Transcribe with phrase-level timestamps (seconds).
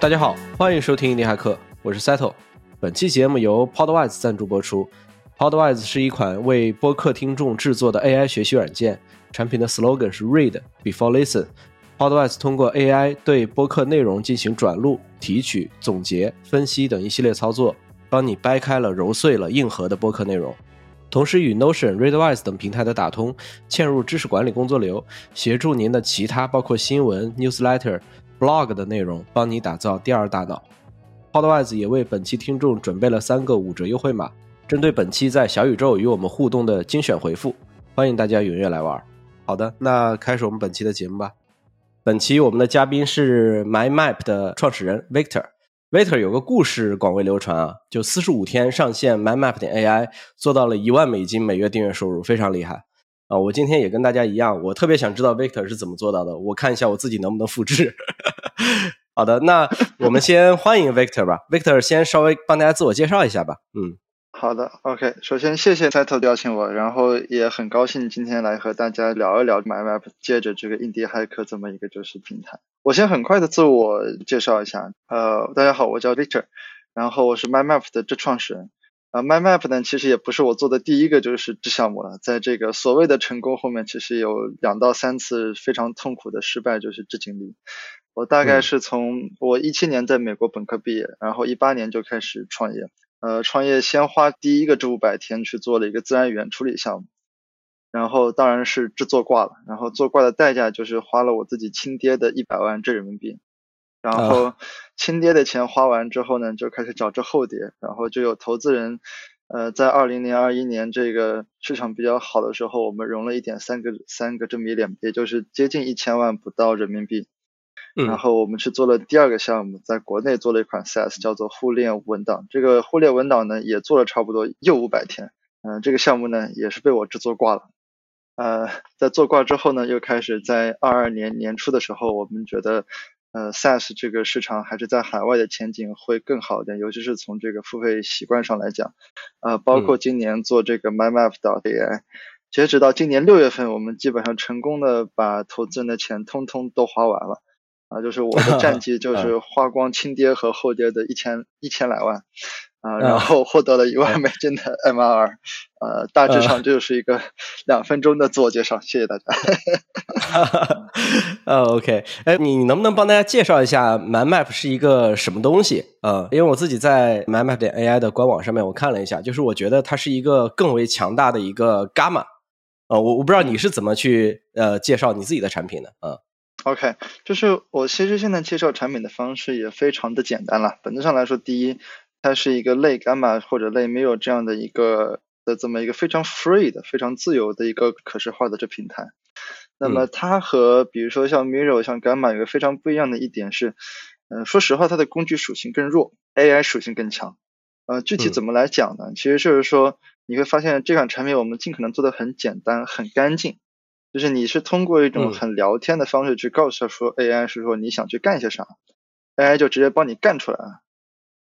[0.00, 2.32] 大家好，欢迎收听印尼骇客，我是 Settle。
[2.78, 4.88] 本期节目由 Podwise 赞助播出。
[5.36, 8.96] Podwise 是一款为播客听众制作的 AI 学习软件，
[9.32, 11.46] 产品的 slogan 是 Read before listen。
[11.98, 17.74] Podwise 通过 AI 对播客内容进行转录、提取、总结、分析等一系列操作，
[18.08, 20.54] 帮你掰开了、揉碎了硬核的播客内容。
[21.10, 23.34] 同时与 Notion、Readwise 等平台的打通，
[23.68, 25.04] 嵌入知识管理工作流，
[25.34, 27.98] 协助您的其他包括新闻、Newsletter、
[28.38, 30.62] Blog 的内容，帮你打造第二大脑。
[31.32, 34.30] Podwise 也为本期听众准备了三个五折优惠码，
[34.66, 37.54] 针对本期在小宇宙与我们互动的精选回复，
[37.94, 39.02] 欢迎大家踊跃来玩。
[39.44, 41.32] 好的，那开始我们本期的节目吧。
[42.04, 45.44] 本期我们的嘉宾是 MyMap 的创始人 Victor。
[45.90, 52.84] Victor 有个故事广为流传啊，就四十五天上线 MyMap 点 AI，做到了一万美金每月订阅收入，非常厉害
[53.28, 53.38] 啊！
[53.38, 57.94] 我今天也跟大家一样，我特别想知道 Victor 是怎么做到的，我看一下我自己能不能复制。
[59.14, 61.40] 好的，那我们先欢迎 Victor 吧。
[61.50, 63.58] Victor 先稍微帮大家自我介绍一下吧。
[63.74, 63.98] 嗯。
[64.30, 72.60] 好的，OK，首先谢谢 Title 邀请我，然后也很高兴今天来和大家聊一聊 MyMap，借着这个印第骇客这么一个就是平台。
[72.82, 76.44] 我先很快的自我介绍一下，呃，大家好，我叫 Victor，
[76.94, 78.70] 然后我是 MyMap 的这创始人。
[79.18, 87.56] 啊，MyMap 呢其实也不是我做的第一个就是这项目了，在这个所谓的成功后面，其实有两到三次非常痛苦的失败就是这经历。
[88.14, 92.82] 我大概是从我一七年在美国本科毕业，然后一八年就开始创业。
[93.18, 97.08] 呃，创业先花第一个这五百天去做了一个自然语言处理项目，
[97.90, 103.40] 然后当然是制作挂了，然后做挂的代价就是花了我自己亲爹的一百万这人民币，
[104.00, 104.54] 然后
[104.96, 109.00] 亲爹的钱花完之后呢，就开始找这后爹，然后就有投资人，
[109.48, 117.28] 呃，在二零年、二一年这个市场比较好的时候，我们融了一点三个三个这么一点，也就是接近一千万不到人民币。
[117.94, 122.46] 然后我们去做了第二个项目，在国内做了一款 SaaS，叫做互链文档。
[122.48, 125.32] 这个互链文档呢，也做了差不多又五百天。
[125.62, 127.70] 嗯，这个项目呢，也是被我制作挂了。
[128.36, 132.86] 呃，在做挂之后呢，又开始在二二年年初的时候，我们觉得，
[133.38, 138.94] 呃，SaaS 这个市场还是在海外的前景会更好一点，尤其是从这个付费习惯上来讲。
[139.40, 142.00] 呃，包括今年做这个 MyMap 到 AI，
[142.50, 147.40] 截止到今年六月份，我们基本上成功的把投资人的钱通通都花完了。
[147.88, 152.22] 啊，就是我的战 绩就是花光亲爹和后爹的一千一千来万，
[152.80, 155.30] 啊，然后获得了一万美金的 MRR，
[155.80, 157.20] 呃，大致上这就是一个
[157.66, 159.24] 两分钟的自我介绍，谢谢大家。
[161.44, 165.84] 呃， OK，哎，你能不能帮大家介绍一下 MyMap 是一个什么东西？
[166.02, 172.24] 呃，因为我自己在 MyMap 点 AI 的官网上面我看了一下，就是我觉得它是一个更为强大的一个 Gamma，
[172.88, 176.18] 呃，我我不知道你是怎么去呃介绍你自己的产品的，嗯。
[176.64, 180.78] OK，就是我其实现在介绍产品的方式也非常的简单了。
[180.82, 181.78] 本质上来说，第一，
[182.22, 189.08] 它是一个类 Gamma 或者类 Mirror 这样的一个的这么一个非常 free 的、非常自由的一个可视化的这平台。
[189.78, 193.74] 那么它和比如说像 Mirror、像 Gamma 有个非常不一样的一点是，
[194.28, 197.36] 嗯，说实话，它的工具属性更弱，AI 属性更强。
[197.86, 199.12] 呃，具体怎么来讲呢？
[199.14, 203.58] 其实就是说，你会发现这款产品我们尽可能做的很简单、很干净。
[204.12, 208.66] 就是你是通过一种很聊天的方式去告诉他说，AI 是说你想去干些啥
[209.36, 210.80] ，AI 就直接帮你干出来了。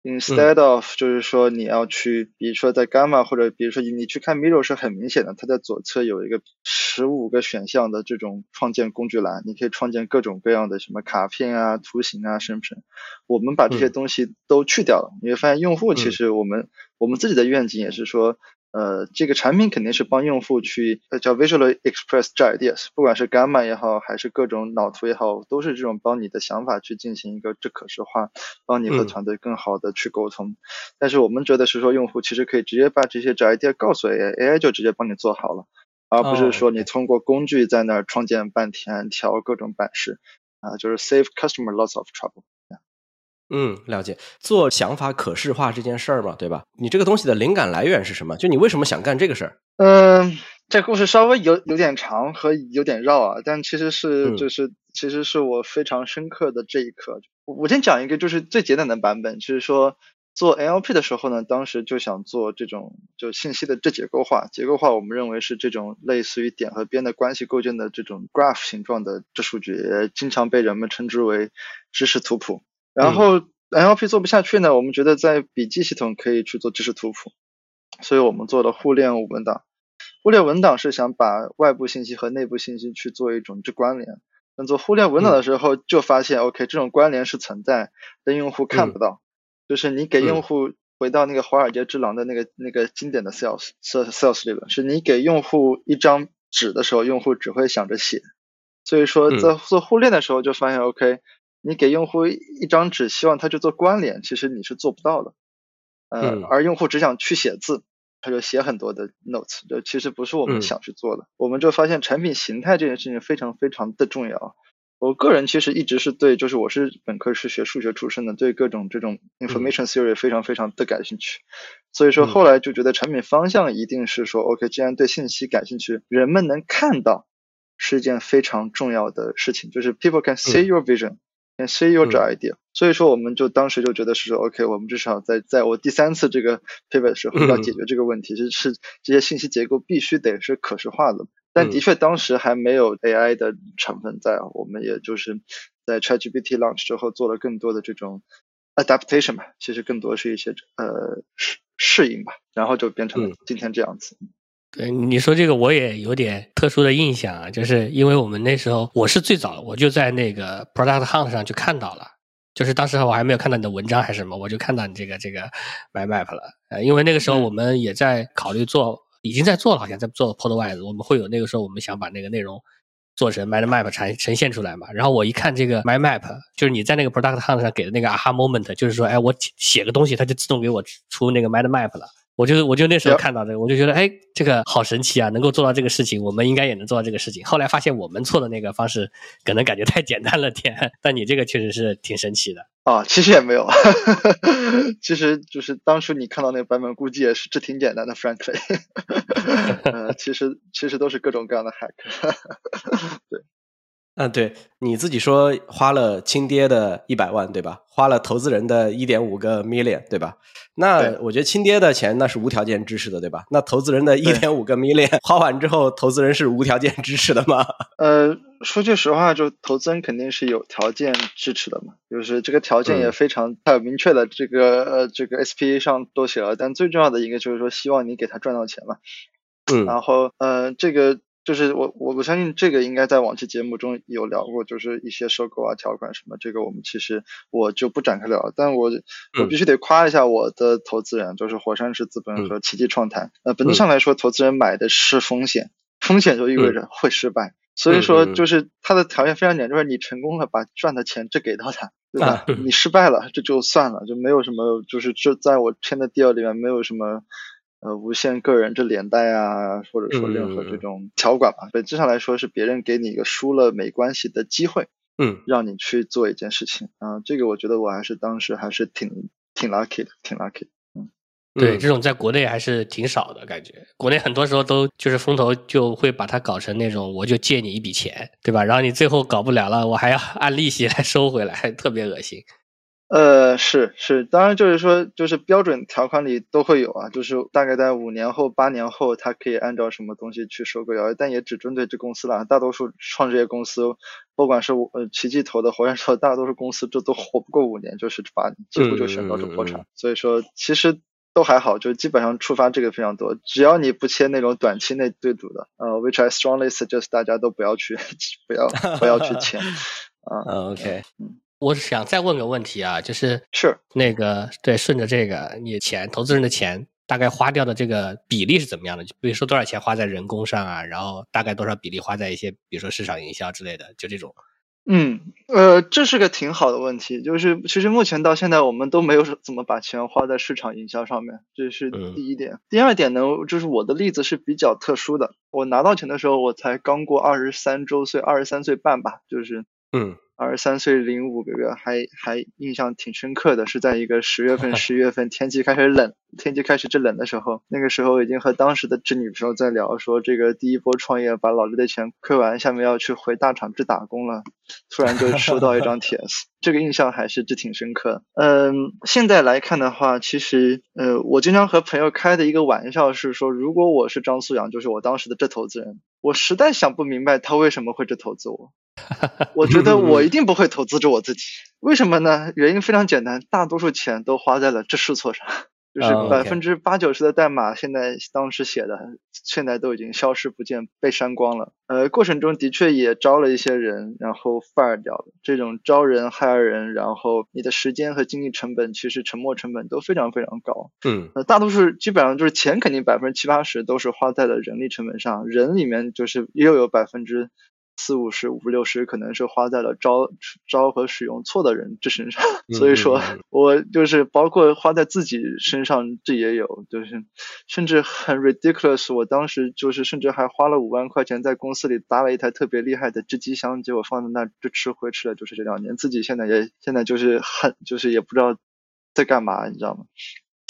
[0.06, 12.84] Instead of 就是说你要去，比如说在 Gamma 或者比如说你你去看 Miro 是很明显的，它在左侧有一个十五个选项的这种创建工具栏，你可以创建各种各样的什么卡片啊、图形啊、生成。
[13.26, 18.38] 我们把这些东西都去掉了，你会发现用户其实我们我们自己的愿景也是说。
[18.76, 28.32] 呃，这个产品肯定是帮用户去叫 visually express ideas，不管是 Gamma 也好，还是各种脑图也好，都是这种帮你的想法去进行一个这可视化，
[28.66, 30.58] 帮你和团队更好的去沟通。
[31.00, 35.68] 但是我们觉得是说，用户其实可以直接把这些 idea 告诉 AI，AI 就直接帮你做好了，
[36.10, 40.20] 而不是说你通过工具在那儿创建半天，调各种版式，
[40.60, 42.44] 啊，就是 save customer lots of trouble。
[43.50, 46.64] 嗯，了解做想法可视化这件事儿嘛，对吧？
[46.80, 48.36] 你这个东西的灵感来源是什么？
[48.38, 49.58] 就你为什么想干这个事儿？
[49.78, 50.38] 嗯，
[50.68, 57.20] 这故事稍微有有点长和有点绕啊，但其实是就是其实是我非常深刻的这一刻。
[57.46, 59.98] 我先讲一个就是最简单的版本，就是说
[60.34, 64.48] 做 NLP 的时候呢，当时就想做这种就信息的这结构化。
[64.52, 69.76] 结构化我们认为是这种类似于点和边的关系构建的这种 graph 形状的这数据，
[70.16, 71.52] 经常被人们称之为
[71.92, 72.64] 知识图谱。
[72.96, 77.32] 然后 NLP 做不下去呢，我们觉得在笔记系统可以去做知识图谱，
[78.02, 79.64] 所以我们做了互链文档。
[80.24, 84.08] 互联文档是想把外部信息和内部信息去做一种之关联。
[84.56, 87.92] 那做互联文档的时候，就发现 OK 这种关联是存在，
[88.24, 89.22] 但用户看不到。
[89.68, 98.22] 就是你给用户回到那个华尔街之狼的那个那个经典的 sales sales 理论，是你给用户一张纸的时候，用户只会想着写。
[98.84, 101.20] 所以说在做互联的时候就发现 OK，
[101.66, 105.34] 你给用户一张纸，希望他去做关联，其实你是做不到的。
[106.10, 107.84] 呃，而用户只想去写字。
[108.22, 111.28] 他就写很多的 notes，就其实不是我们想去做的。
[111.38, 114.56] 我们就发现产品形态这件事情非常非常的重要。
[114.98, 121.42] 我个人其实一直是对，就是我是本科是学数学出身的，对各种这种 information theory 非常非常的感兴趣。
[121.92, 127.28] 所以说后来就觉得产品方向一定是说，OK，既然对信息感兴趣，人们能看到
[127.78, 131.18] 是一件非常重要的事情，就是 people can see your vision。
[131.58, 136.62] 先 see your idea，所以说我们就当时就觉得是说，OK，我们至少在在我第三次这个
[136.92, 138.74] pivot 的时候要解决这个问题，就是
[139.04, 141.26] 这些信息结构必须得是可视化的。
[141.54, 145.40] 但的确当时还没有 AI 的成分在，我们也就是
[145.86, 148.22] 在 ChatGPT launch 之后做了更多的这种
[148.76, 154.18] adaptation 吧，其实更多是一些呃适适应吧，然后就变成了今天这样子。
[154.76, 162.06] 对你说这个，我也有点特殊的印象啊，就是因为我们那时候我是最早，我就在那个 Product Hunt 上就看到了，
[162.54, 165.40] 就是当时我还没有看到你的文章还是什么，我就看到你这个这个
[165.94, 166.42] My Map 了。
[166.70, 172.62] 呃，因为那个时候我们也在考虑做，已经在做了，好像在做 Podwise，我们会有那个时候我们想把那个内容
[173.16, 174.92] 做成 My Map 呈呈现出来嘛。
[174.92, 176.22] 然后我一看这个 My Map，
[176.58, 182.08] 就是你在那个 Product Hunt 上给的那个 Aha Moment，就是说，哎，我写个东西，它就自动给我出那个 My Map 了。
[182.36, 185.30] 我就我就那时候看到这个，我就觉得哎，这个好神奇啊！
[185.30, 187.46] 能够做到这个事情，我们应该也能做到这个事情。
[187.46, 189.10] 后来发现我们错的那个方式，
[189.46, 193.04] 可能感觉太简单了点， 但你这个确实是挺神奇的啊。
[193.06, 193.66] 其实也没有，
[195.02, 198.58] 其实就是当初你看到那个版本，估计也是这挺简单的，frankly。
[199.90, 201.94] 呃，其实其实都是各种各样的 hack。
[203.30, 203.42] 对。
[204.18, 207.82] 嗯，对，你自己说花了亲爹的一百万，对吧？
[207.90, 210.38] 花了投资人的一点五个 million，对吧？
[210.76, 213.44] 那我觉得亲爹的钱那是无条件支持的，对吧？
[213.52, 217.66] 那投资人的一点五个 million 花完之后，投资人是无条件支持的吗？
[218.00, 226.56] 呃，说句实话，就投资人肯定是有条件支持的嘛，就是这个条件也非常太明确的，这个呃这个 SPA 上都写了。
[226.56, 228.96] 但最重要的一个就是说，希望你给他赚到钱嘛。
[229.74, 231.20] 嗯，然后呃这个。
[231.46, 238.52] 就是我我我相信这个应该在往期节目中有聊过，就是一些收购啊条款什么，这个我们其实我就不展开聊。
[238.56, 238.90] 但我
[239.40, 243.32] 我必须得夸一下我的投资人，就是火山石资本和奇迹创谈。
[243.44, 245.70] 呃，本质上来说，投资人买的是风险，
[246.02, 247.54] 风险就意味着会失败。
[247.76, 252.44] 所以说，就是他的条件非常简单，就是你成功了，把赚的钱这给到他，对吧？
[252.64, 257.22] 你失败了，这就算了，就没有什么，就是这在我签的 deal 里面没有什么。
[257.86, 264.88] 呃，无限个人这连带啊，或者说任何这种条款吧，本质上来说是别人给你一个输了没关系的机会，
[265.20, 266.90] 嗯，让你去做一件事情。
[266.98, 271.12] 啊，这个我觉得我还是当时还是挺挺 lucky 的，挺 lucky，嗯，
[271.54, 278.64] 对，这种在国内还是挺少的感觉，国内很多时候都就是风投就会把它搞成那种，我就借你一笔钱，对吧？
[278.64, 282.44] 然后你最后搞不了了，我还要按利息来收回来，特别恶心。
[283.08, 292.46] 呃，是是，当然就是说，就是标准条款里都会有啊，就是大概在五年后、八年后，它可以按照什么东西去收购交易，但也只针对这公司了。
[292.46, 293.84] 大多数创业公司，
[294.36, 299.86] 不管是呃奇迹投的、火山投，大多数公司这都活不过五年，就是把，几乎就宣告就破产。
[299.94, 301.00] 所以说，其实
[301.36, 303.38] 都还好，就基本上触发这个非常多。
[303.46, 307.96] 只要你不签那种短期内对赌的，呃，which I strongly suggest 大家都不要去，
[308.48, 309.62] 不要不要去签
[310.26, 310.72] 啊。
[310.72, 311.40] OK，嗯。
[311.66, 319.04] 我想再问个问题啊，就是是那个对，顺着这个，你钱投资人的钱大概花掉的这个比例是怎么样的？
[319.04, 324.36] 就比如说多少钱花在人工上啊，然后大概多少比例花在一些比如说市场营销之类的，就这种。
[324.88, 332.60] 嗯，呃，这是个挺好的问题，就是其实目前到现在我们都没有怎么把钱花在市场营销上面，这是第一点。
[332.70, 340.16] 第二点呢，就是我的例子是比较特殊的，我拿到钱的时候我才刚过二十三周岁，二十三岁半吧，就是嗯。
[340.38, 354.44] 二十三岁零五个月，还还印象挺深刻的，是在一个十月份、十一月份，天气开始冷，天气开始制冷的时候，那个时候已经和当时的侄女朋友在聊，说这个第一波创业把老刘的钱亏完，下面要去回大厂去打工了，
[354.90, 358.22] 突然就收到一张帖子，这个印象还是这挺深刻。
[358.34, 368.74] 嗯，现在来看的话，其实呃，我经常和朋友开的一个玩笑是说，如果我是张素阳，就是我当时的这投资人，我实在想不明白他为什么会这投资我。
[369.56, 371.44] 我觉得我一定不会投资着我自己，
[371.80, 372.52] 为什么呢？
[372.58, 375.46] 原因非常简单，大多数钱都花在了这试错上。
[375.96, 379.00] 就是百分之八九十的代码现在当时写的，
[379.32, 381.72] 现在都已经消失不见，被删光了。
[381.88, 385.28] 呃，过程中的确也招了一些人，然后 fire 掉了。
[385.42, 390.92] 这种招人、hire 人，然后你的时间和精力成本，其实沉没成本都非常非常高。
[391.06, 397.50] 嗯，呃，大多数基本上就是钱，肯定百分之七八十都是花在了人力成本上，人里面就是又有百分之。
[397.98, 400.30] 四五十、五六十，可能是花在了招
[400.68, 402.44] 招和使用错的人这身上，
[402.78, 407.24] 所以说，我就是包括花在自己身上，这也有，就是
[407.68, 409.14] 甚至很 ridiculous。
[409.14, 418.58] 我当时就是甚至还花了五万块钱在公司里搭了一台特别厉害的织机箱，结果放在那就吃灰吃了，就是这两年，自己现在也现在就是很就是也不知道
[419.14, 420.06] 在干嘛，你知道吗？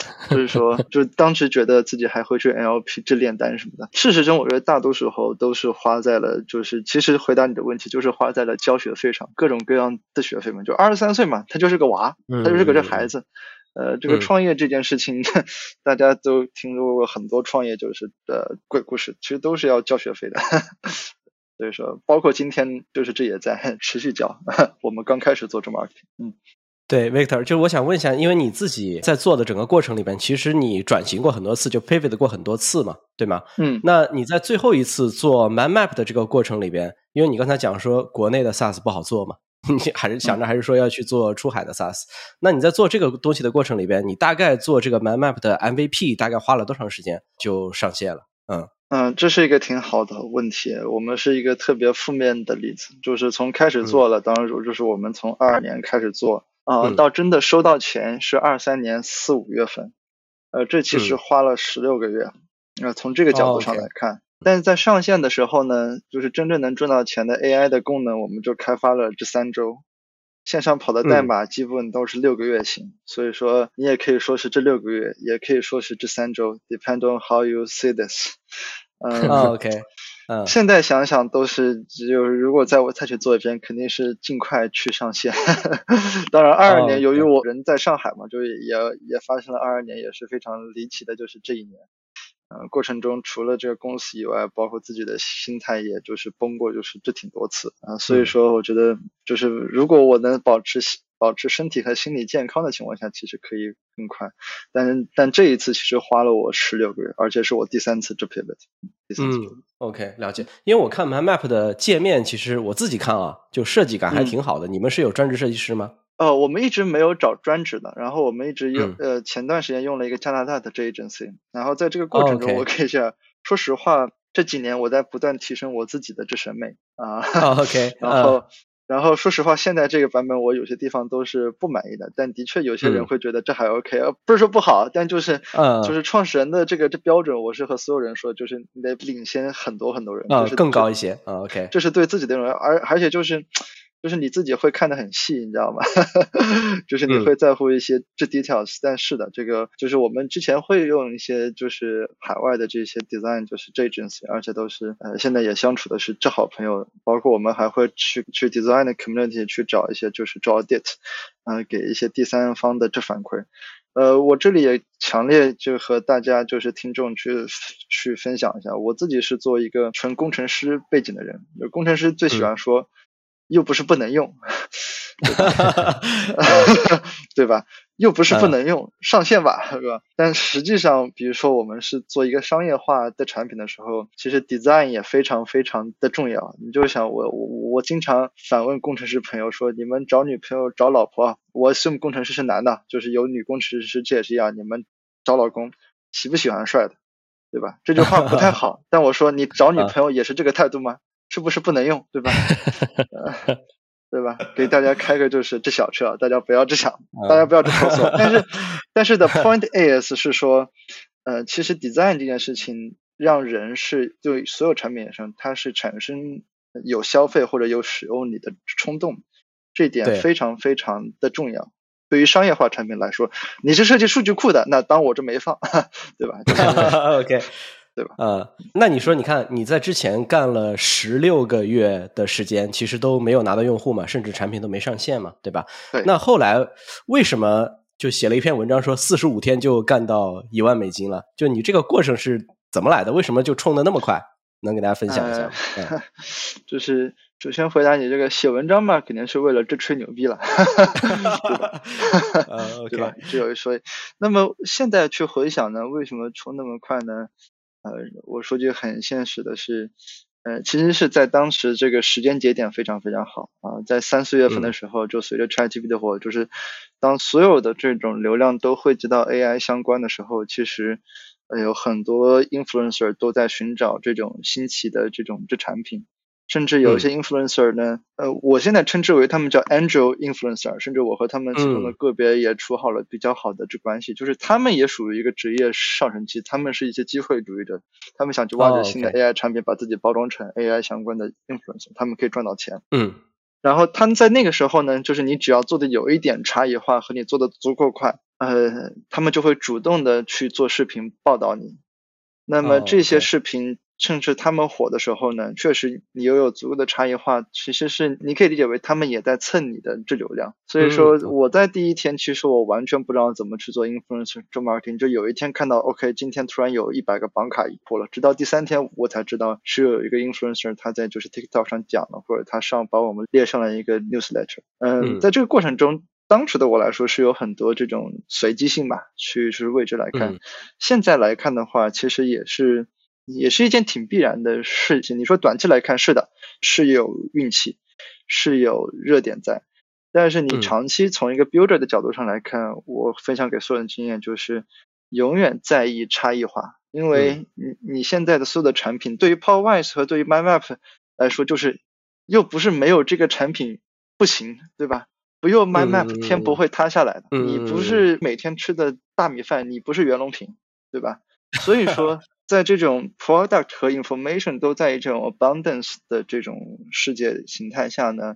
[0.29, 3.89] 就是说，就是当时觉得自己还会去 NLP 这炼丹什么的。
[3.93, 10.63] 事实中，我觉得大多时候都是花在了，就是其实回答你的问题，就是花在了交学费上，各种各样的学费嘛。
[10.63, 13.25] 就二十三岁嘛，他就是个娃，他就是个这孩子。
[13.73, 15.21] 呃，这个创业这件事情，
[15.83, 20.39] 大家都听说过很多创业就是的鬼故事，其实都是要交学费的。
[21.57, 24.39] 所以说，包括今天，就是这也在持续交。
[24.81, 26.33] 我们刚开始做这 marketing，嗯。
[26.87, 33.41] 对，Victor，就是我想问一下，因为你自己在做的整个过程里边，其实你转型过很多次，就 pivot 过很多次嘛，对吗？
[33.57, 33.79] 嗯。
[33.83, 39.35] 那你在最后一次做 Man Map 的这个过程里边，因为你刚才讲说国内的 SaaS 不好做嘛，
[39.67, 42.03] 你还是想着还是说要去做出海的 SaaS。
[42.39, 48.27] 那你在做这个东西的过程里边，你大概做这个 Man Map 的 MVP 大概花了多长时间就上线了？
[48.45, 50.75] 嗯嗯，这是一个挺好的问题。
[50.93, 56.45] 我们是一个特别负面的例子，就是从开始做了，当然就是我们从二二年开始做。
[56.65, 59.93] 啊，到真的收到钱是二三年四五月份，
[60.51, 62.31] 呃，这其实花了十六个月。
[62.81, 69.77] 那从这个角度上来看，但是在上线的时候呢，就是真正能赚到钱的 AI 的功能，我们就开发了这三周，
[70.43, 72.95] 线上跑的代码基本都是六个月型。
[73.05, 78.33] 所以说，你也可以说是这六个月，也可以说是这三周，depend on how you see this。
[78.99, 79.69] 嗯，OK。
[80.27, 85.33] 嗯，现在想想都是，就是如果在我再去做一遍，肯定是尽快去上线。
[86.31, 88.51] 当然，二二年由于我人在上海嘛，就也
[89.07, 91.79] 也发生了二二年也是非常离奇的，就是这一年，
[92.49, 97.97] 嗯，过程中除了这个公司以外，包括自己的心态，也就是崩过，就是这挺多次啊。
[97.97, 100.79] 所以说，我觉得就是如果我能保持。
[101.25, 104.29] 保持身体和心理健康的情况下，其实可以更快。
[104.71, 108.59] 但，但这一次其实花了我十六个月，而且是我第三次这 pivot。
[109.17, 110.45] 嗯，OK，了解。
[110.65, 114.67] 因为我看 My Map 的界面，其实我自己看啊，就设计感还挺好的。
[114.67, 115.93] 你们是有专职设计师吗？
[116.17, 121.33] 呃，我们一直没有找专职的，然后我们一直用呃前段时间用了一个加拿大的这 agency。
[121.51, 127.21] 然后在这个过程中，我可以讲，说实话，这几年我在不断提升我自己的这审美啊。
[127.57, 128.43] OK，然后。
[128.87, 143.45] 然后说实话，现在这个版本我有些地方都是不满意的，但的确有些人会觉得这还 OK，不是说不好，但就是，嗯就是创始人的这个这标准，我是和所有人说，就是你得领先很多很多人，啊，更高一些，啊，OK，这是对自己的荣耀，而而且就是。
[144.05, 145.81] 就是你自己会看得很细，你知道吗？
[146.87, 160.93] 就是你会在乎一些这 details，但是的，这个就是我们之前会用一些就是海外的这些 design，就是 agency，而且都是呃现在也相处的是这好朋友，包括我们还会去去 design 的 community 去找一些就是 draw date，
[161.43, 163.45] 呃给一些第三方的这反馈。
[163.93, 167.47] 呃，我这里也强烈就和大家就是听众去
[167.89, 172.87] 去分享一下，我自己是做一个纯工程师背景的人，就工程师最喜欢说。
[173.47, 174.35] 又不是不能用
[177.35, 177.65] 对吧？
[177.95, 180.01] 又不是不能用，上线吧，是吧？
[180.17, 186.55] 但实际上，比如说我们是做一个商业化的产品的时候，其实 design 也非常非常的重要。
[186.59, 194.53] 你就想我我我经常反问工程师朋友说：“你们找女朋友找老婆，我是工程师是男的，就是有女工程师这也是一样。
[194.57, 194.83] 你们
[195.23, 195.71] 找老公
[196.11, 196.95] 喜不喜欢帅的，
[197.51, 200.97] 对吧？”这句话不太 好，但我说你找女朋友也是这个态度吗？
[201.35, 202.31] 是不是不能用，对吧？
[204.09, 204.37] 对吧？
[204.55, 208.03] 给大家开个就是这小车，大家不要这想，大家不要这投诉。
[208.17, 208.45] 但是，
[208.93, 210.71] 但是的 point is 是说，
[211.25, 216.43] 呃，其实 design 这件事情让人是对所有产品上，它是产生
[216.85, 219.17] 有消费或者有使用你的冲动，
[219.73, 221.73] 这点非常非常的重要。
[222.07, 223.29] 对于商业化产品来说，
[223.61, 225.59] 你是设计数据库的，那当我这没放，
[226.17, 226.39] 对吧
[227.19, 227.41] ？OK。
[227.95, 228.15] 对吧？
[228.17, 235.65] 呃，那你说，你看你在之前干了十六个月的时间，其实都没有拿到用户嘛，甚至产品都没上线嘛，对吧？
[235.91, 236.03] 对。
[236.05, 236.67] 那后来
[237.07, 241.23] 为什么就写了一篇文章说四十五天就干到一万美金了？
[241.37, 243.13] 就你这个过程是怎么来的？
[243.13, 244.21] 为什么就冲的那么快？
[244.61, 245.51] 能给大家分享一下？
[246.65, 251.81] 就是首先回答你这个写文章嘛，肯定是为了这吹牛逼了， 对吧？
[252.89, 253.13] 对吧？
[253.27, 253.79] 只有一说，
[254.17, 257.27] 那么现在去回想呢，为什么冲那么快呢？
[257.85, 257.91] 呃，
[258.23, 259.91] 我说句很现实的是，
[260.41, 266.49] 呃，其实是在当时这个时间节点非常非常好啊，在三四月份的时候，就随着 ChatGPT 的火，就是
[266.99, 270.99] 当所有的这种流量都汇集到 AI 相关的时候，其实
[271.61, 276.07] 有很多 influencer 都在寻找这种新奇的这种这产品。
[276.55, 287.81] 甚至有一些 influencer 呢，呃，我现在称之为他们叫 angel influencer，甚至我和他们其中的个别也处好了比较好的这关系，就是他们也属于一个职业上升期，他们是一些机会主义者，
[288.17, 292.81] 他们想去挖掘新的 AI 产品，把自己包装成 AI 相关的 influencer，他们可以赚到钱。
[292.89, 293.15] 嗯，
[293.61, 301.75] 然后他们在那个时候呢，就是你只要做的有一点差异化和你做的足够快，呃，他们就会主动的去做视频报道你，
[302.45, 303.77] 那么这些视频。
[303.97, 310.53] 甚至他们火的时候呢，确实你又有足够的差异化，其实是你可以理解为他们也在蹭你的这流量。
[310.67, 324.59] 所以说我在第一天其实我完全不知道怎么去做 influencer marketing，就有一天看到 OK，今天突然有一百个绑卡一破了，直到第三天我才知道是有一个 influencer 他在就是 TikTok 上讲了，或者他上把我们列上了一个 newsletter。
[324.79, 330.37] 嗯，在这个过程中，当时的我来说是有很多这种随机性吧，去是未知来看。
[330.79, 332.89] 现在来看的话，其实也是。
[333.25, 335.19] 也是一件挺必然的事情。
[335.19, 336.29] 你说短期来看是的，
[336.61, 337.77] 是有运气，
[338.27, 339.63] 是有热点在。
[340.11, 344.63] 但是你长期从一个 builder 的角度上来看，我分享给所有人经验就是，
[345.09, 346.75] 永远在意差异化。
[346.91, 350.77] 因为你你现在的所有的产品，对于 PowerWise 和对于 MyMap
[351.17, 351.81] 来说，就是
[352.25, 353.79] 又不是没有这个产品
[354.17, 355.07] 不行，对吧？
[355.41, 357.37] 不用 MyMap 天不会塌下来的。
[357.37, 360.55] 你不是每天吃的大米饭，你不是袁隆平，
[360.91, 361.19] 对吧？
[361.59, 362.21] 所以说。
[362.47, 368.35] 在这种 product 和 information 都在这种 abundance 的这种世界形态下呢，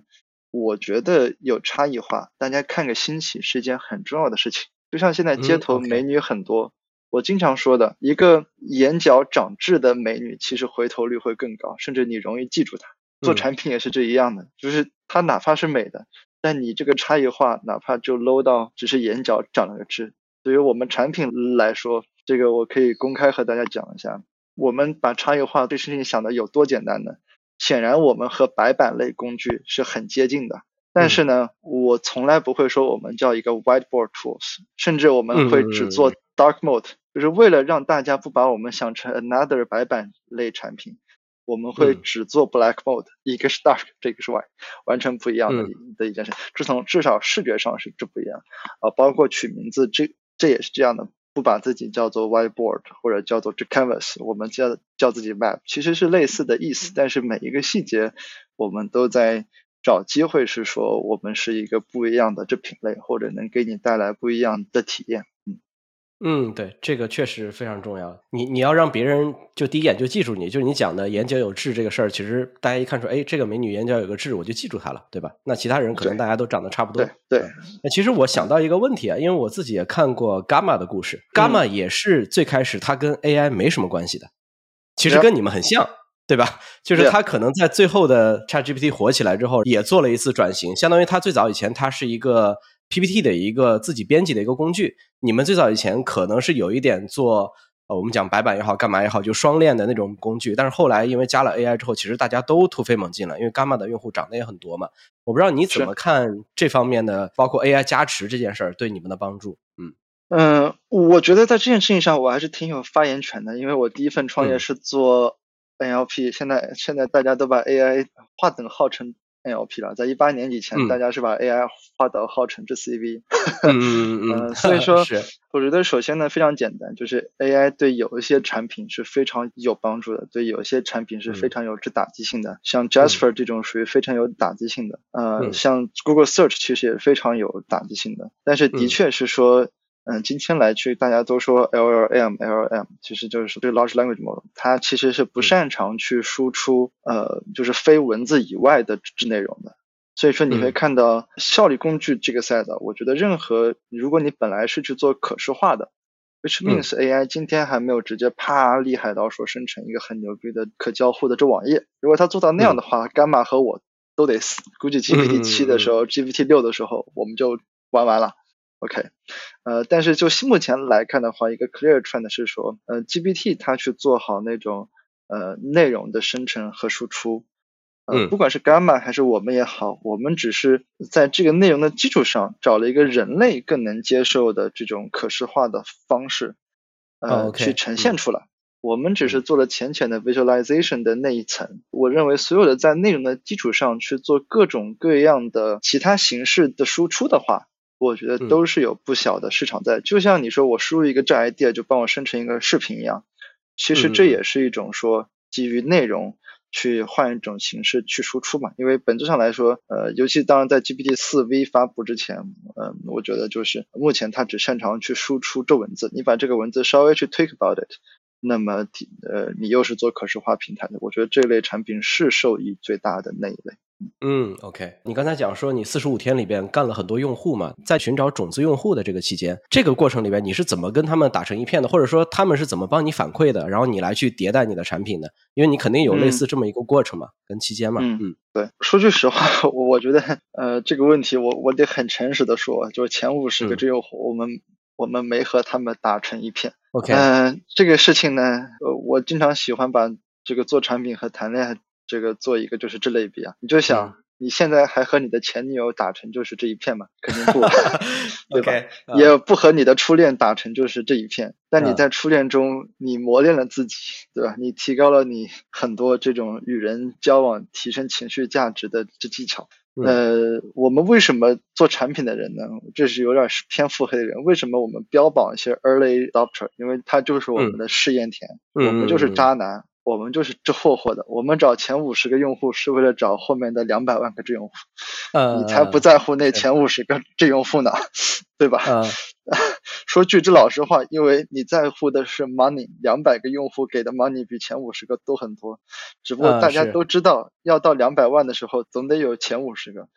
[0.50, 4.64] 我觉得有差异化，大家看个新奇是一件很重要的事情。
[4.90, 6.72] 就像现在街头美女很多，
[7.08, 12.88] 我经常说的一个眼角长痣的美女，其实回头率会更高，甚至你容易记住她。
[13.20, 16.06] 做产品也是这一样的，就是她哪怕是美的，
[16.40, 22.04] 但你这个差异化，哪怕就 low 到只是眼角长了个痣，对于我们产品来说。
[22.30, 24.22] 这个我可以公开和大家讲一下，
[24.54, 27.14] 我们把差异化这事情想的有多简单呢？
[27.58, 30.62] 显然我们和白板类工具是很接近的，
[30.92, 40.98] 但是呢，我从来不会说我们叫一个 whiteboard tools，甚至我们会只做 dark mode，就是为了让大家不把我们想成 another 白板类产品，
[41.44, 44.46] 我们会只做 black mode，一个是 dark，这个是 white，
[44.84, 45.64] 完全不一样的
[45.98, 48.44] 的一件事，至从至少视觉上是这不一样。
[48.78, 51.08] 啊，包括取名字，这这也是这样的。
[51.40, 58.12] 不把自己叫做 whiteboard 或者叫做这 canvas，我们叫叫自己 map，其实是类似的意思，但是每一个细节
[58.56, 59.46] 我们都在
[59.82, 65.24] 找机会，是说我们是一个不一样的这品类，或者能给你带来不一样的体验。
[65.46, 65.58] 嗯，
[66.54, 68.14] 对，这个确实非常重要。
[68.30, 75.30] 你你要让别人就第一眼就记住你，就是你讲的眼角有痣这个事儿，其实大家一看出，哎，这个美女眼角有个痣，我就记住她了，对吧？
[75.44, 77.02] 那其他人可能大家都长得差不多。
[77.26, 77.40] 对。
[77.82, 84.26] 那其实我想到一个问题啊，因为我自己也看过 Gamma 的故事，Gamma 也是最开始它跟 AI 没什么关系的，
[84.96, 85.88] 其实跟你们很像，
[86.26, 86.60] 对吧？
[86.84, 92.56] 就是它可能在最后的 ChatGPT 火起来之后，也做了一次转型，相当于它最早以前它是一个。
[92.90, 97.52] PPT 的一个自己编辑的一个工具，你们最早以前可能是有一点做，
[97.86, 100.56] 呃，我们讲白板也好，干嘛也好，就双链的那种工具。
[100.56, 104.88] 但是后来因为加了 AI 之后，其实大家都突飞猛进了，因为 Gamma 的用户涨得也很多嘛。
[105.22, 109.56] 我不知道你怎么看这方面的，包括 AI 加持这件事儿对你们的帮助。
[109.76, 109.94] 嗯
[110.28, 115.38] 嗯，我觉得在这件事情上我还是挺有发言权的，因为我第一份创业是做
[115.78, 119.14] NLP，现在现在大家都把 AI 划等号成。
[119.42, 123.22] NLP 了，在一八年以前，大家是把 AI 划到号成 GCV，
[123.64, 125.04] 嗯， 所以说，
[125.52, 139.68] 我觉得首先呢非常简单，就是 AI 对有一些产品是非常有帮助的，对有些产品是非常有致打击性的，像 Jasper 这种属于非常有打击性的，呃，像 Google Search 其实也非常有打击性的，但是的确是说。
[140.10, 149.76] 嗯，今天来去，大家都说 LLM，LLM，其实就是说这个 large language model，它其实是不擅长去输出呃，就是非文字以外的纸质内容的。
[150.16, 155.92] 所以说你会看到效率工具这个赛道，我觉得任何如果你本来是去做可视化的
[156.42, 161.84] ，which means AI 今天还没有直接啪厉害到说生成一个很牛逼的可交互的这网页。
[162.00, 163.80] 如果它做到那样的话，伽马和我
[164.16, 164.60] 都得死。
[164.80, 168.32] 估计 GPT 七的时候，GPT 六的时候，我们就玩完了。
[168.80, 169.10] OK，
[169.62, 174.88] 呃，但是就目前来看的话，一个 clear trend 是说，呃，GPT 它去做好那种
[175.28, 177.44] 呃内容的生成和输出，
[178.06, 186.56] 呃，不管是 Gamma 还是我们也好，我们只是在这个内容的基础上找了一个人类更能接受的这种可视化的方式，
[187.20, 188.46] 呃，去呈现出来。
[188.80, 191.82] 我们只是做了浅浅的 visualization 的那一层。
[191.90, 197.66] 我认为所有的在内容的基础上去做各种各样的其他形式的输出的话，
[198.00, 200.00] 我觉得都是有不小的市场在。
[200.00, 203.24] 就像你说我输入一个这 idea 就帮我生成一个视频一样，
[203.76, 206.36] 其实这也是一种说基于内容。
[206.72, 212.36] 去换一种形式去输出嘛，因为本质上来说，呃，尤其当然在 GPT 四 V 发布之前，
[212.76, 217.90] 嗯，我觉得就是目前它只擅长去输出这文字，你把这个文字稍微去 take about it，
[218.38, 218.86] 那么，
[219.28, 223.74] 呃，你又是做可视化平台的，我觉得这类产品是受益最大的那一类。
[224.22, 235.30] 嗯，OK，你刚才讲说你四十五天里边干了很多用户嘛，在寻找种子用户的这个期间，这个过程里边你是怎么跟他们打成一片的，或者说他们是怎么帮你反馈的，然后你来去迭代你的产品的？
[235.54, 238.00] 因为你肯定有类似这么一个过程嘛，跟期间嘛。
[238.02, 244.48] 嗯，嗯对，说句实话，我觉得呃这个问题我我得很诚实的说，就是前五十个这用户，我们
[244.96, 246.72] 我们没和他们打成一片。
[246.92, 248.42] OK，嗯，这个事情呢，
[248.80, 250.10] 呃，我经常喜欢把
[250.42, 251.76] 这个做产品和谈恋爱。
[252.10, 257.06] 这个做一个就是这类比啊，你就想你现在还和你的前女友打成就是这一片嘛？
[257.22, 257.60] 肯定不，
[258.50, 258.72] 对吧？
[259.16, 261.54] 也不和你的初恋打成就是这一片。
[261.68, 263.94] 但你在初恋中，你磨练了自己，
[264.34, 264.56] 对吧？
[264.58, 269.68] 你提高了你很多这种与人交往、提升情绪价值的这技巧。
[269.94, 272.62] 呃，我们为什么做产品的人呢？
[272.94, 274.42] 这是有点偏腹黑的人。
[274.44, 276.70] 为什么我们标榜一些 early adopter？
[276.76, 279.84] 因为他就是我们的试验田，我们就是渣男。
[280.10, 284.72] 我们就是这霍霍的，我们找前五十个用户是为了找后面的两百万个这用户，
[285.60, 287.92] 你才不在乎那前五十个这用户呢，
[288.58, 289.04] 对吧？
[290.06, 295.78] 说句这老实话，因为你在乎的是 money，两百个用户给的 money 比前五十个多很多，
[296.24, 300.08] 只不过大家都知道，要到两百万的时候，总得有前五十个。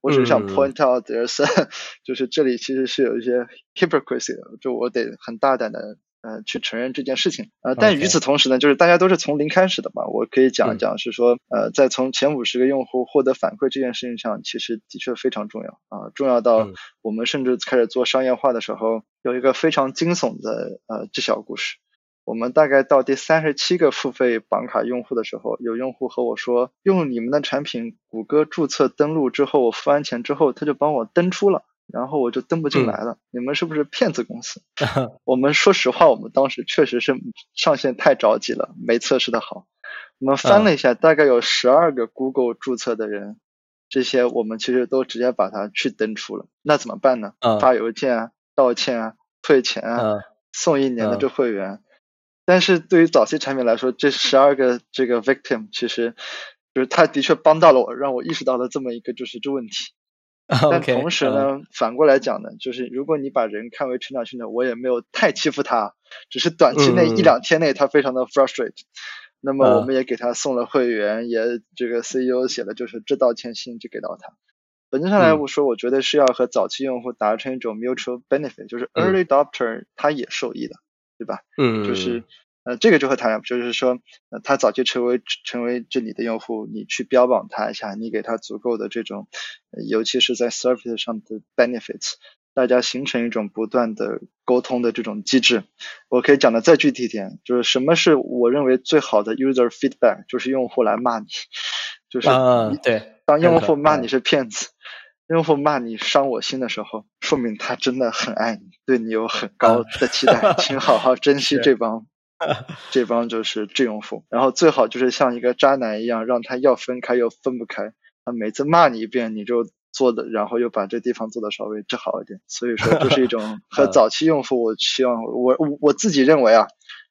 [0.00, 1.44] 我只是想 point out there's，
[2.04, 5.96] 就是这里其实是有一些 hypocrisy 的，就我得很大胆的。
[6.26, 16.68] 呃，去承认这件事情，呃，但与此同时呢，就是大家都是从零开始的嘛，我可以讲一讲，是说，呃，在从前五十个用户获得反馈这件事情上，其实的确非常重要啊，重要到
[17.00, 21.76] 我们甚至开始做商业化的时候，有一个非常惊悚的呃这小故事。
[22.24, 31.62] 我们大概到第三十七个付费绑卡用户的时候，有用户和我说，用你们的产品，谷歌注册登录之后，我付完钱之后，他就帮我登出了。
[31.92, 34.62] 然后我就登不进来了，你们是不是骗子公司？
[35.24, 37.14] 我们说实话，我们当时确实是
[37.54, 39.66] 上线太着急了，没测试的好。
[40.18, 43.38] 我们翻了一下，大概有十二个 Google 注册的人，
[43.88, 46.46] 这些我们其实都直接把它去登出了。
[46.62, 47.34] 那怎么办呢？
[47.60, 49.98] 发邮件啊，道歉啊，退钱啊，
[50.52, 51.80] 送一年的这会员。
[52.44, 56.14] 但是对于早期产品来说，这十二个这个 victim 其实
[56.74, 59.92] 就是他的确帮到了我，让我意识到了这么一个就是这问题。
[60.70, 65.94] 但同时呢，反过来讲呢，就是如果你把人看为成长性的，我也没有太欺负他，
[66.30, 68.72] 只是短期内一两天内他非常的 frustrate，
[69.40, 71.40] 那么我们也给他送了会员，也
[71.74, 74.32] 这个 CEO 写了就是致道歉信就给到他。
[74.88, 80.76] 本质上来我说，我觉得是要和早期用户达成一种 mutual benefit，就是 early adopter 他也受益的，
[81.18, 81.40] 对吧？
[81.58, 82.22] 嗯，就是。
[82.66, 84.00] 呃，这个就和谈，就是说，
[84.30, 89.28] 呃，他早就成为成为这里的用户，你去标榜他一下，你给他足够的这种，
[89.88, 92.14] 尤其是在 service 上的 benefits，
[92.54, 95.62] 大家形成一种不断的沟通的这种机制。
[96.08, 101.26] 我可以讲的再具体一点，就是什么是我认为最好的 user feedback，就是用户来骂你，
[102.10, 102.28] 就是
[102.82, 104.70] 对，当用户骂你是骗子，
[105.28, 112.08] 用户骂你伤我心的时候，说明他真的很爱你，对你有很高的期待， 请好好珍惜这帮。
[112.90, 117.92] 这帮就是智用户，然后最好就是像一个渣男一样，让他要分开又分不开。
[118.24, 122.40] 他每次骂你一遍，你就做的，然后又把这地方做的稍微治好一点。
[122.46, 126.66] 所以说，这是一种 和早期用户，我希望我我自己认为啊，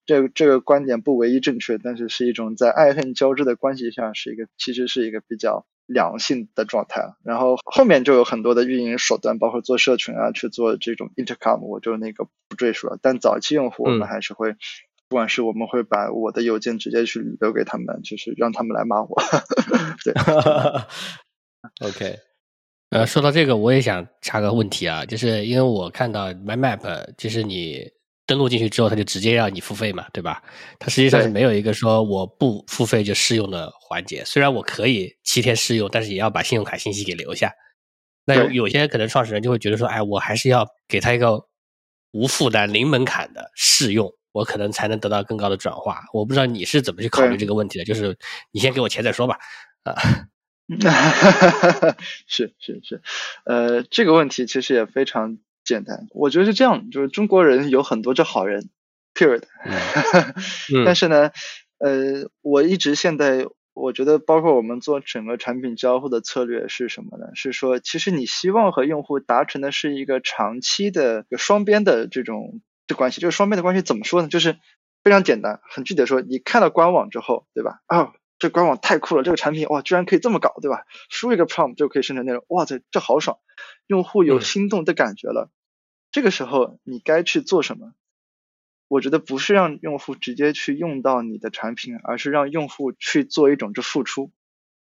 [0.05, 7.13] 这这个观点不唯一正确，但是是一种在爱恨交织的关系下，是一个其实是一个比较良性的状态。
[7.23, 12.99] 然后后面就有很多的运营手段，包括做社群啊，去做这种 intercom，我就那个不赘述了。
[13.01, 14.55] 但早期用户我们还是会。
[15.07, 19.21] 不管是我们会把我的邮件直接去留给他们，就是让他们来骂我。
[20.03, 20.13] 对，
[21.87, 22.19] OK。
[22.91, 27.91] 呃，说到这个，我也想插个问题啊，就是因为我看到 My Map，就是你
[28.25, 30.41] 登录进去之后，它就直接要你付费嘛，对吧？
[30.79, 34.23] 它实际上是没有一个说我不付费就试用的环节。
[34.23, 37.51] 虽然我可以七天试用，但是也要把信用卡信息给留下。
[38.25, 41.43] 那有有些可能创始人就会觉得说，哎，我还是要给他一个
[42.11, 44.11] 无负担、零门槛的试用。
[44.35, 46.01] 我可能才能得到更高的转化。
[46.11, 48.17] 我不知道你是怎么去考虑这个问题的，就是
[48.51, 49.37] 你先给我钱再说吧。
[49.83, 49.95] 啊。
[52.27, 53.01] 是是是，
[53.45, 58.69] 呃，这个问题其实也非常简单，我觉得是这样，就是中国人有很多这好人
[59.13, 59.43] ，period。
[60.83, 61.29] 但是呢，
[61.77, 63.45] 呃，我一直现在
[63.75, 67.27] 我觉得，包括我们做整个产品交互的策略是什么呢？
[67.35, 74.27] 是说，其实你希望和用户达成的是一个长期的双边的这种这关系，就是双边的关系怎么说呢？
[74.27, 74.57] 就是
[75.03, 77.81] 非常简单，很具体的说，你看到官网之后，对吧？
[77.87, 78.13] 啊。
[78.37, 80.83] 这官网太酷了，这个产品哇，居然可以这么搞，对吧？
[81.09, 83.37] 输一个 prompt 就可以生成内容，哇塞，这好爽，
[83.87, 85.49] 用户有心动的感觉了。
[86.11, 87.93] 这个时候你该去做什么？
[88.89, 94.31] 我觉得不是让用户直接去用到你的产品，而是让用户去做一种这付出，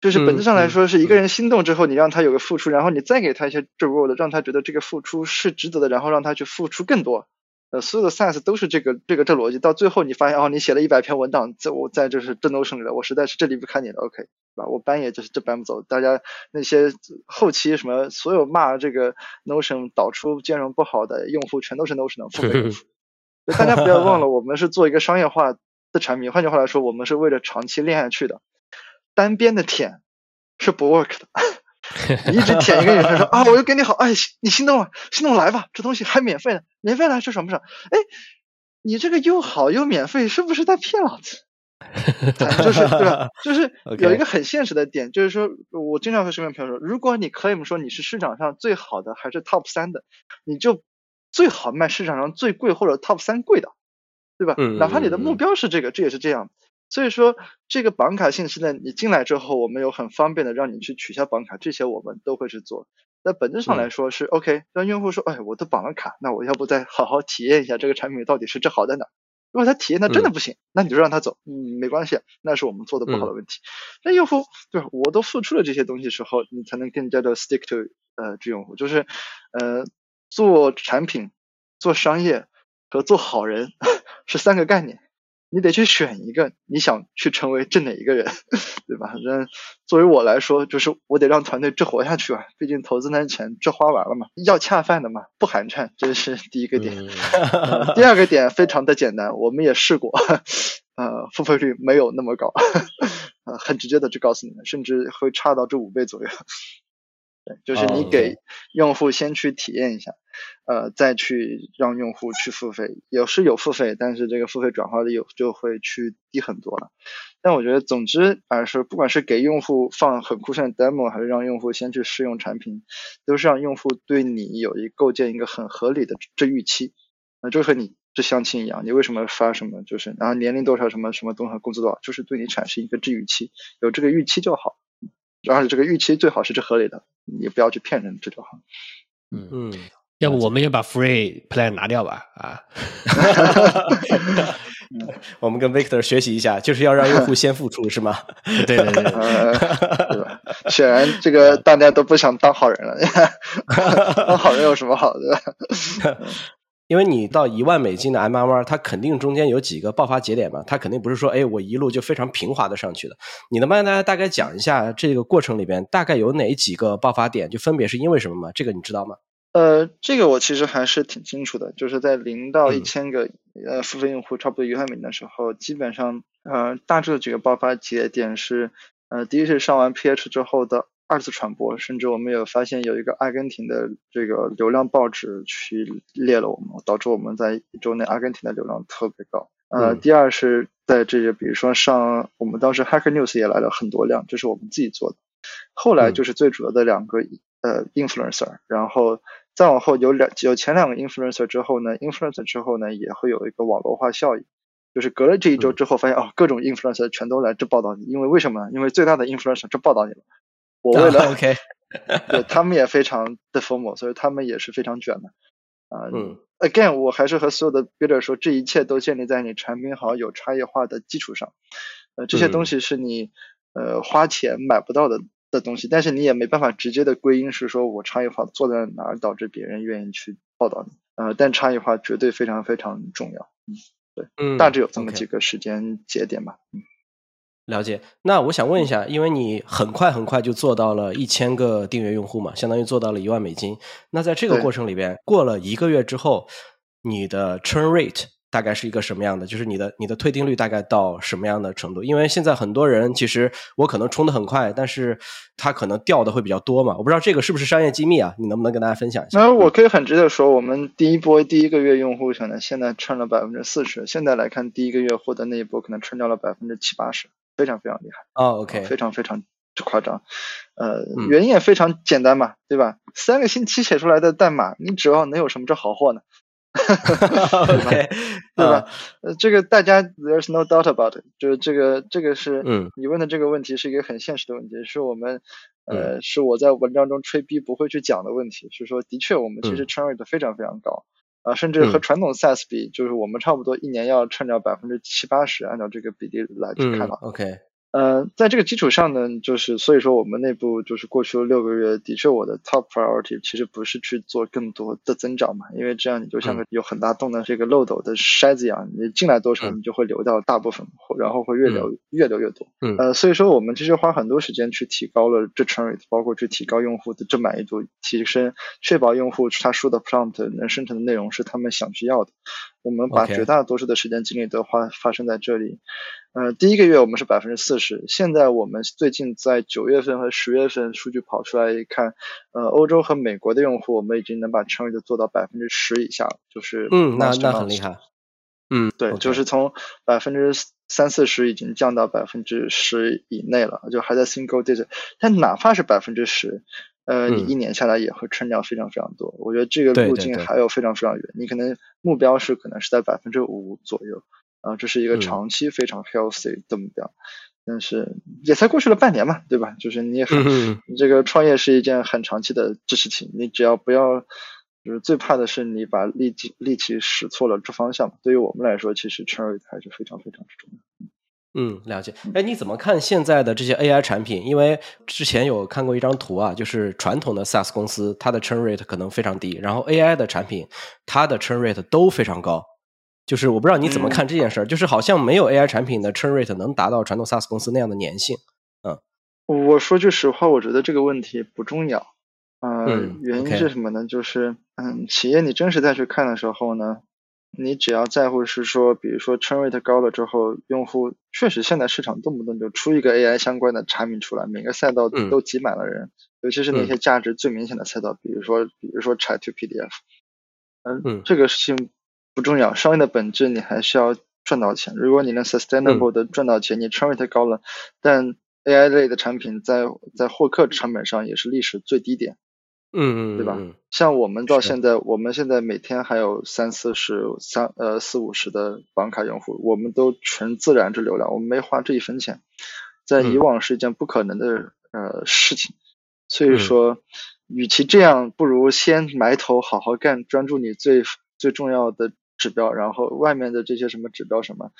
[0.00, 7.28] 就是本质上来说是一个人心动之后，你让他有个付出，然后你再给他一些 reward，让他觉得这个付出是值得的，然后让他去付出更多。
[7.74, 14.66] 呃，所有的 science 都是这个这个这逻辑，到最后你发现哦，你写了一百篇文档，在我在就是这 Notion 里了，我实在是这离不开你了，OK，是吧？
[14.66, 15.82] 我搬也就是这搬不走。
[15.82, 16.20] 大家
[16.52, 16.92] 那些
[17.26, 22.76] 后期什么所有骂这个 Notion 导出兼容不好的用户，全都是 Notion 的付费用户。
[23.58, 25.56] 大家不要忘了，我们是做一个商业化
[25.90, 28.40] 的产品，换句话来说，我们是为了长期练下去的。
[29.14, 30.00] 单边的舔
[30.58, 31.26] 是不 work 的。
[32.32, 37.56] 你一直舔一个女生说 啊，我又给你好，哎，你心动了，心动来吧，这东西还免费呢，免费来是什么事？
[37.56, 37.98] 哎，
[38.82, 41.44] 你这个又好又免费，是不是在骗老子？
[42.38, 43.28] 就是对吧？
[43.42, 50.02] 就是 有一个很现实的点，就是说我经常和身边朋友说，如果你 claim 说你是市场上最好的，还是 top 三的，
[50.44, 50.82] 你就
[51.30, 53.68] 最好卖市场上最贵或者 top 三贵的，
[54.38, 54.54] 对吧？
[54.78, 56.48] 哪怕你的目标是这个，这也是这样。
[56.94, 57.34] 所以说，
[57.66, 62.86] 这个绑卡信息呢，你进来之后，我们有很方便的让你去取消绑卡，这些我们都会去做。
[63.24, 69.06] 那本质上来说是 OK，让用户说，哎，我都绑了卡，那我要不再好好体验一下这个产品到底是这好在哪？
[69.50, 73.58] 如果他体验的真的不行，那你就让他走，嗯，没关系，那是我们做的不好的问题。
[74.04, 74.86] 那用户对吧？
[74.92, 79.04] 我都付出了这些东西时候，你才能更加的 stick to 呃这用户，就是
[79.58, 79.84] 呃
[80.30, 81.32] 做产品、
[81.80, 82.46] 做商业
[82.88, 83.72] 和做好人
[84.26, 85.00] 是三个概念。
[85.54, 88.26] 你得去选一个，你想去成为这哪一个人，
[88.88, 89.12] 对吧？
[89.12, 89.46] 反正
[89.86, 96.96] 作为我来说，就是我得让团队这活下去啊，毕竟投资那钱这花完了嘛，要恰饭的嘛，不寒碜，这是第一个点。
[97.94, 100.10] 第二个点非常的简单，我们也试过，
[100.96, 102.52] 呃，付费率没有那么高，
[103.46, 106.28] 呃，很直接的就告诉你们，甚至会差到这五倍左右。
[107.44, 108.36] 对，就是你给
[108.72, 110.12] 用户先去体验一下，
[110.66, 116.90] 呃，再去让用户去付费，有是有付费，但是这个付费转化率有就会去低很多了。
[117.42, 122.82] 但我觉得，总之啊，是，不管是给用户放很酷炫的 demo，还是让用户先去试用产品，
[123.26, 126.94] 都是让用户对你有一构建一个很合理的这预期。
[127.42, 133.52] 那就和你这相亲一样，你为什么发什么，就是然后年龄多少什么什么东西，工资多少，就是对你产生一个这预期，
[133.82, 134.78] 有这个预期就好。
[135.48, 138.48] 而且这个预期最好是这合理的，你不要去骗人，这就好。
[139.30, 139.72] 嗯嗯，
[140.18, 142.24] 要不我们也把 free plan 拿掉吧？
[142.36, 142.60] 啊，
[145.40, 148.16] 我们跟 Victor 学习一下，就是要让用户先付出，是吗？
[148.66, 149.12] 对对对，对
[150.22, 150.40] 吧？
[150.70, 152.96] 显然这个大家都不想当好人了，
[154.26, 155.40] 当好人有什么好的？
[156.94, 163.16] 因为你到一万美金的 MMR，它肯定中间有几个爆发节点嘛，它肯定不是说，哎，我一路就非常平滑的上去的。
[163.50, 168.52] 你能帮大家大概讲一下这个过程里边大概有哪几个爆发点，就分别是因为什么吗？
[168.54, 169.16] 这个你知道吗？
[169.54, 173.28] 呃，这个我其实还是挺清楚的，就是在零到一千个
[173.66, 178.70] 呃付费用户，差不多一万美金的时候，基本上呃大致的几个爆发节点是，
[179.08, 180.86] 呃，第一是上完 PH 之后的。
[181.06, 189.50] 二次传播，甚至我们有发现有一个阿根廷的这个流量报纸去列了我们，导致我们在一周内阿根廷的流量特别高。
[189.68, 195.16] 呃，第二是在这个，比如说上我们当时 Hacker News 也来了很多量，这是我们自己做的。
[195.74, 197.18] 后来就是最主要的两个
[197.60, 199.20] 呃 influencer，然后
[199.54, 204.44] 再往后有两有前两个 influencer 之后呢，influencer 之后呢也会有一个网络化效应，
[204.94, 208.70] 就是隔了这一周之后发现哦各种 influencer 全都来这报道你，因为为什么呢？
[208.72, 210.18] 因为最大的 influencer 这报道你了。
[210.84, 211.56] 我为了 OK，
[212.28, 215.30] 对他们也非常的 formal，所以他们也是非常卷的
[215.88, 216.10] 啊。
[216.12, 221.54] 嗯，Again，我还是和所有的 builder 说，这一切都建立在你产品好、有差异化的基础上。
[222.16, 223.30] 呃，这些东西是你
[223.72, 225.20] 呃花钱买不到的
[225.50, 230.92] 的东西，但是你也没办法直接的归因是说我差异化做在哪儿导致别人愿意去报道你。
[231.16, 233.48] 呃，但差异化绝对非常非常重要。
[233.66, 233.72] 嗯，
[234.14, 236.58] 对，嗯，大致有这么几个时间节点吧。
[236.72, 236.82] 嗯。
[237.66, 243.76] 了解，那我想问一下，因为你很快很快就做到了一千个订阅用户嘛，相当于做到了一万美金。
[244.10, 246.46] 那在这个过程里边，过了一个月之后，
[247.02, 249.46] 你的 churn rate 大概是一个什么样的？
[249.46, 252.04] 就是你的你的退订率大概到什么样的程度？
[252.04, 255.18] 因为现在很多人其实我可能冲的很快，但是
[255.56, 256.94] 他可能掉的会比较多嘛。
[256.98, 258.34] 我不知道这个是不是商业机密啊？
[258.38, 259.40] 你能不能跟大家分享一下？
[259.40, 268.24] 那我可以很直接说，我们第一波第一个月用户可能现在撑了百分之四十，现在来看第一个月获得那一波可能撑掉了百分之七八十，非常非常厉害。
[268.34, 269.42] 哦，OK，非常非常
[269.84, 270.22] 夸张。
[270.76, 272.98] 呃，原因也非常简单嘛，对吧？
[273.14, 276.20] 三个星期写出来的代码，你指望能有什么这好货呢？
[276.74, 278.08] OK，
[278.56, 278.84] 对吧？
[279.22, 285.40] 呃，这个大家 there's no doubt about it，就是这个这个是，嗯，你问的这个问题是一个很现实的问题，是我们
[285.86, 291.04] 呃是我在文章中吹逼不会去讲的问题，是说的确我们其实 churn rate 非常非常高
[291.44, 297.14] 啊，甚至和传统 SaaS 比，就是我们差不多一年要 churn 掉百分之七八十，按照这个比例来去看的。
[297.22, 297.58] OK。
[297.94, 310.88] 呃，在这个基础上呢，就是所以说我们内部就是过去六个月，的确我的 top priority 其实不是去做更多的增长嘛，因为这样你就像个有很大洞的这个漏斗的筛子一样，你进来多少，你就会流到大部分，
[311.20, 312.66] 然后会越流越流越多。
[312.98, 322.32] 呃，所以说我们其实花很多时间去提高了这 churn rate，包括去提高用户的正满意度，提升确保用户他输的 prompt 能生成的内容是他们想去要的。
[322.84, 325.80] 我们把绝大多数的时间精力都花发生在这里。
[326.34, 332.14] 呃，第一个月我们是百分之四十，现在我们最近在九月份和十月份数据跑出来一看，
[332.52, 337.96] 呃，欧洲和美国的用户我们已经能把 churn rate 做到百分之十以下了，就是嗯，那那很厉害。
[338.68, 339.72] 嗯，对，就是从
[340.04, 340.52] 百分之
[340.88, 344.86] 三四十已经降到百分之十以内了，就还在 single digit。
[345.20, 346.62] 但哪怕是百分之十，
[347.04, 349.34] 呃，你一年下来也会 churn 掉非常非常多。
[349.38, 354.22] 我觉得这个路径还有非常非常远，你可能目标是可能是在百分之五左右。
[354.60, 357.12] 啊，这是一个长期非常 healthy 的目标，
[357.66, 359.76] 但是也才过去了半年嘛，对吧？
[359.78, 360.38] 就是你很，
[360.88, 364.22] 你这个创业是一件很长期的知识题，你只要不要，
[364.82, 368.18] 就是最怕的是你把力气力气使错了这方向。
[368.22, 371.06] 对于我们来说，其实 churn rate 还是非常非常之重要。
[371.56, 372.12] 嗯，了解。
[372.34, 374.44] 哎，你怎么看现在的这些 AI 产品？
[374.44, 380.66] 因为之前有看过一张图啊，就是传统的 SaaS 公司它的 churn rate 可能非常低，然后 AI 的产品
[381.06, 382.64] 它的 churn rate 都非常高。
[383.24, 388.36] 就是我不知道你怎么看这件事儿，就是好像没有 AI 产品的 churn rate 能达到传统 SaaS 公司那样的粘性。
[388.82, 388.98] 嗯，
[389.46, 392.06] 我说句实话，我觉得这个问题不重要。
[392.60, 394.06] 嗯，原因是什么呢？
[394.06, 396.98] 就是嗯，企业你真实再去看的时候呢，
[397.58, 409.90] 你只要在乎是说，比如说 churn rate 高了之后，用户确实现在市场动不动就出一个 AI 相关的产品出来，每个赛道都挤满了人，尤其是那些价值最明显的赛道，比如说比如说 Chat to PDF。
[410.82, 411.90] 嗯，这个事情。
[412.36, 414.94] 不重要，商业的本质你还是要赚到钱。
[414.96, 417.62] 如果你能 sustainable 的赚到钱，你 churn rate 高了，
[418.00, 419.84] 但 AI 类的产品在
[420.16, 422.36] 在获客成本上也是历史最低点。
[422.94, 423.58] 嗯嗯，对吧？
[423.90, 432.40] 像我们到现在，我们现在每天还有三四十、三呃四五十的绑卡用户，我们都纯自然之流量，我们没花这一分钱，
[433.04, 435.74] 在以往是一件不可能的呃事情。
[436.28, 436.98] 所以说，
[437.48, 441.02] 与其这样，不如先埋头好好干，专注你最
[441.36, 442.12] 最重要的。
[442.36, 444.72] 指标，然后外面的这些什么指标什么，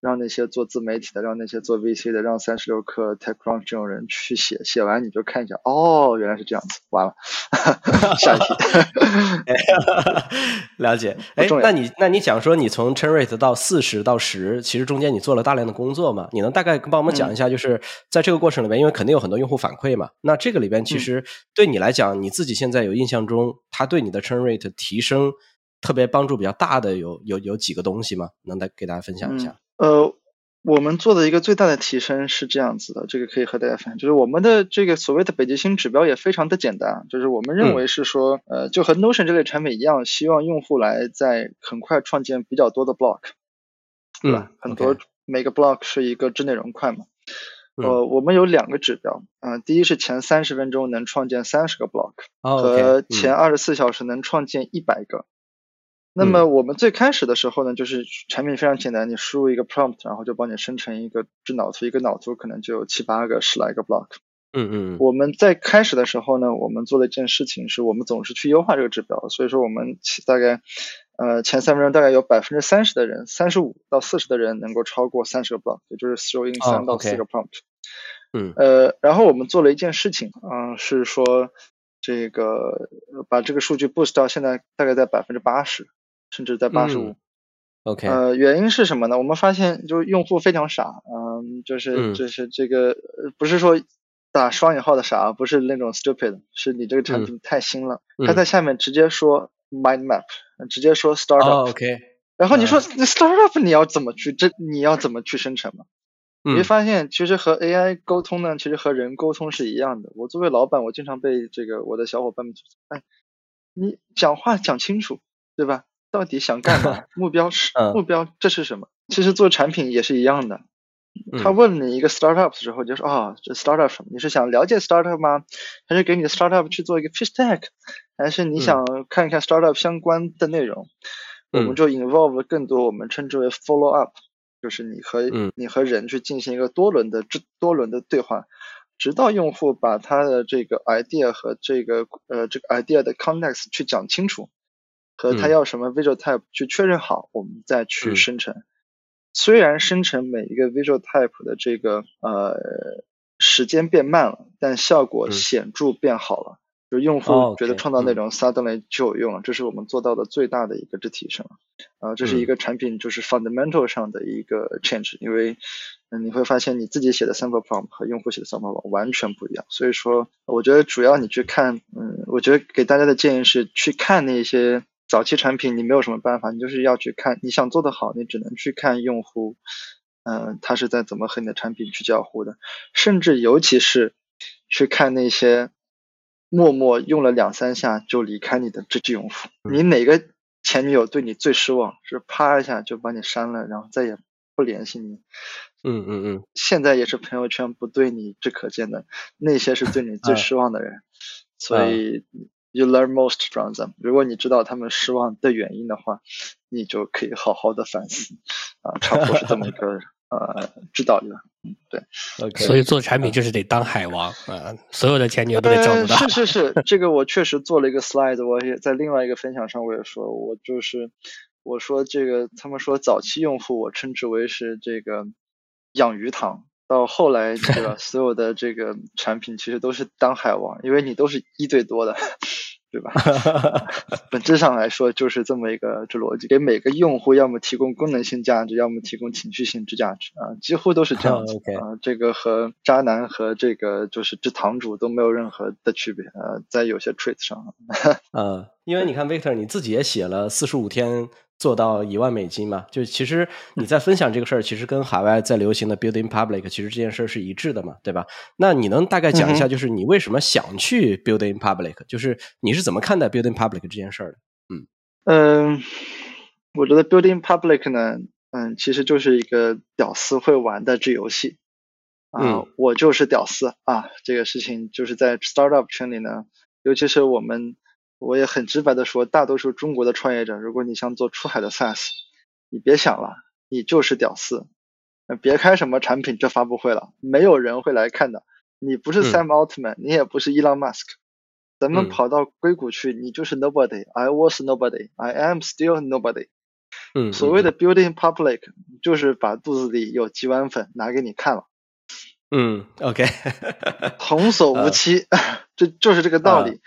[0.00, 7.14] 让那些做自媒体的，让那些做 VC 的，让三十六氪、TechCrunch 这种人去写，写完你就看一下，哦，原来是这样子，完了，
[8.18, 8.44] 下一题。
[10.78, 16.28] 了解，哎，那你那你讲说你从 churn rate 到四十到十，其实中间你做了大量的工作嘛？
[16.32, 21.22] 你能大概帮我们讲一下，就是在这个过程里面，因为肯定有很多用户反馈嘛，那这个里边其实
[21.54, 25.32] 对你来讲，你自己现在有印象中，他对你的 churn rate 提升。
[25.82, 28.28] 特别帮助比较大的有有有几个东西吗？
[28.42, 29.56] 能再给大家分享一下？
[29.80, 30.14] 呃，
[30.60, 43.20] 我们做的一个最大的提升是这样子的，这个可以和大家分享，就是我们的这个所谓的北极星指标也非常的简单，就是我们认为是说，呃，就和 Notion 这类产品一样，希望用户来在很快创建比较多的 block，
[44.20, 44.52] 对吧？
[44.60, 47.06] 很多每个 block 是一个智内容块嘛。
[47.76, 52.12] 呃，我们有两个指标，嗯，第一是前三十分钟能创建三十个 block，
[52.42, 55.24] 和前二十四小时能创建一百个。
[56.12, 64.08] 那么我们最开始的时候呢，就是产品非常简单，你输入一个 prompt，然后就帮你生成一个智脑图，一个脑图可能就有七八个、十来个 block。
[64.52, 64.96] 嗯嗯。
[64.98, 70.60] 我们在开始的时候呢，我们做了一件事情，是我们总是去优化这个指标，所以说我们大概
[71.16, 77.60] 呃前三分钟大概有百分之三十的人，三十五到四十的人能够超过三十个 block，也就是 throw in 三到四个 prompt。
[78.32, 78.52] 嗯。
[78.56, 81.50] 呃，然后我们做了一件事情，嗯，是说
[82.00, 82.88] 这个
[83.28, 85.86] 把这个数据 boost 到现在大概在百分之八十。
[86.30, 87.16] 甚至在八十五
[87.82, 89.18] ，OK，呃，原因是什么呢？
[89.18, 92.96] 我们发现就是用户非常傻，嗯，就是就是这个
[93.36, 93.80] 不是说
[94.32, 100.22] 打双引号的傻，不是那种 stupid，是你这个产品太新了，他在下面直接说 mind map，
[100.68, 101.98] 直接说 startup，OK，
[102.36, 105.84] 然后你说那 startup 你要怎么去这你要怎么去生成嘛？
[106.42, 110.10] 你会嗯发现，其实和 AI 沟通呢，其实和人沟通是一样的。
[110.14, 112.54] 我作为老板，我经常被这个我的小伙伴们，
[112.88, 113.02] 哎，
[113.74, 115.20] 你讲话讲清楚，
[115.54, 115.84] 对吧？
[116.10, 117.04] 到底想干嘛？
[117.16, 118.88] 目标是嗯目标，这是什么？
[119.08, 120.60] 其实做产品也是一样的。
[121.42, 124.10] 他嗯问你一个 startup 的时候，你就说啊、这 startup 什么？
[124.12, 125.44] 你是想了解 startup 吗？
[125.86, 127.64] 还是给你的 startup 去做一个 pitch deck？
[128.16, 130.86] 还是你嗯想看一看 startup 相关的内容？
[131.52, 134.12] 我们嗯就 involve 了更多我们称之为 follow up，
[134.62, 138.44] 就是你和、嗯你和人去进行一个多轮的这多轮的对话，
[138.96, 144.48] 直到用户把他的这个 idea 和这个呃这个 idea 的 context 去讲清楚，
[145.20, 148.54] 和他嗯要什么 visual type 去确认好，我们再去嗯生成。
[149.34, 152.56] 虽然生成每一个 visual type 的这个呃
[153.38, 156.58] 时间变慢了，但效果嗯显著变好了。
[156.90, 161.46] 就是用哦户觉得创造内容 suddenly 就有用了，这是我们做到的最大的一个质提升。
[162.00, 165.56] 啊，这是一嗯个产品就是 fundamental 上的一个 change，因为
[166.08, 169.66] 嗯你会发现你自己写的 sample prompt 和用户写的 sample prompt 完全不一样。
[169.68, 179.56] 所以说，我觉得主要你去看，嗯，我觉得给大家的建议是去看那些早期产品，你没有什么办法，你就是要去看，你想做得好，你只能去看用户，
[180.22, 182.56] 嗯、他是在怎么和你的产品去交互的，
[182.94, 184.14] 甚至尤其是
[184.68, 185.70] 去看那些
[186.48, 190.22] 默默用了两三下就离开你的这支用户，你哪个
[190.62, 191.96] 前女友对你最失望？
[192.04, 194.16] 是啪一下就把你删了，然后再也
[194.54, 195.20] 不联系你。
[195.82, 196.44] 嗯嗯嗯。
[196.54, 199.06] 现在也是朋友圈不对你这可见的，
[199.38, 200.36] 那些是对你最啊。
[200.36, 201.02] 失望的人，
[201.58, 202.24] 所以
[202.72, 203.92] you learn most from them。
[203.98, 206.20] 如果你知道他们失望的原因的话，
[206.68, 208.34] 你就可以好好的反思
[208.82, 209.86] 啊，差不多是这么一个
[210.28, 211.42] 呃指导力吧。
[211.62, 212.00] 嗯，对。
[212.42, 216.16] ，OK，所以做产品就是得当海王啊，所有的前女友都得照顾到。
[216.16, 216.28] 呃。
[216.28, 221.10] 是是是，这个我确实做了一个 slide，我也在另外一个分享上我也说，我就是
[221.62, 225.26] 我说这个他们说早期用户我称之为是这个
[225.92, 232.16] 养鱼塘，到后来对吧，所有的这个产品其实都是当海王，因为你都是一对多的。
[232.92, 233.12] 对吧？
[234.32, 241.94] 本质上来说就是这么一个这逻辑，给每个用户要么提供功能性价值，要么提供情绪性之价值啊，几乎都是这样子 啊。
[242.02, 247.76] 这个和渣男和这个就是这堂主都没有任何的区别呃，在有些 trait 上。
[248.32, 251.28] 呃， 因为你看 Victor，你自己也写了四十五天
[251.60, 258.26] 做到一万美金嘛，就其实你在分享这个事儿，其实跟海外在流行的 building public，其实这件事儿是一致的嘛，对吧？
[258.56, 264.38] 那你能大概讲一下，嗯就是你为什么想去 building public，就是你是怎么看待 building public 这件事儿的？
[265.24, 265.82] 嗯，
[266.74, 268.16] 我觉得 building public 呢，
[268.50, 271.58] 嗯，其实就是一个屌丝会玩的这游戏。
[272.30, 274.04] 啊，嗯我就是屌丝啊！
[274.24, 276.44] 这个事情就是在 startup 圈里呢，
[276.84, 277.74] 尤其是我们，
[278.20, 282.10] 我也很直白的说，大多数中国的创业者，如果你想做出海的 SaaS，
[282.68, 283.34] 你别想了，
[283.68, 284.68] 你就是屌丝。
[285.26, 288.42] 呃别开什么产品这发布会了，没有人会来看的。
[288.78, 291.04] 你不是嗯 Sam Altman，、你也不是 Elon Musk，
[291.78, 294.04] 咱们嗯跑到硅谷去，你就是 nobody。
[294.12, 296.48] I was nobody，I am still nobody。
[297.14, 298.60] 嗯，所谓的 building public，
[299.02, 301.66] 就是把肚子里有几碗粉拿给你看了。
[302.50, 303.24] 嗯，OK，
[304.18, 305.26] 童叟无欺，
[305.76, 306.80] 这就是这个道啊理。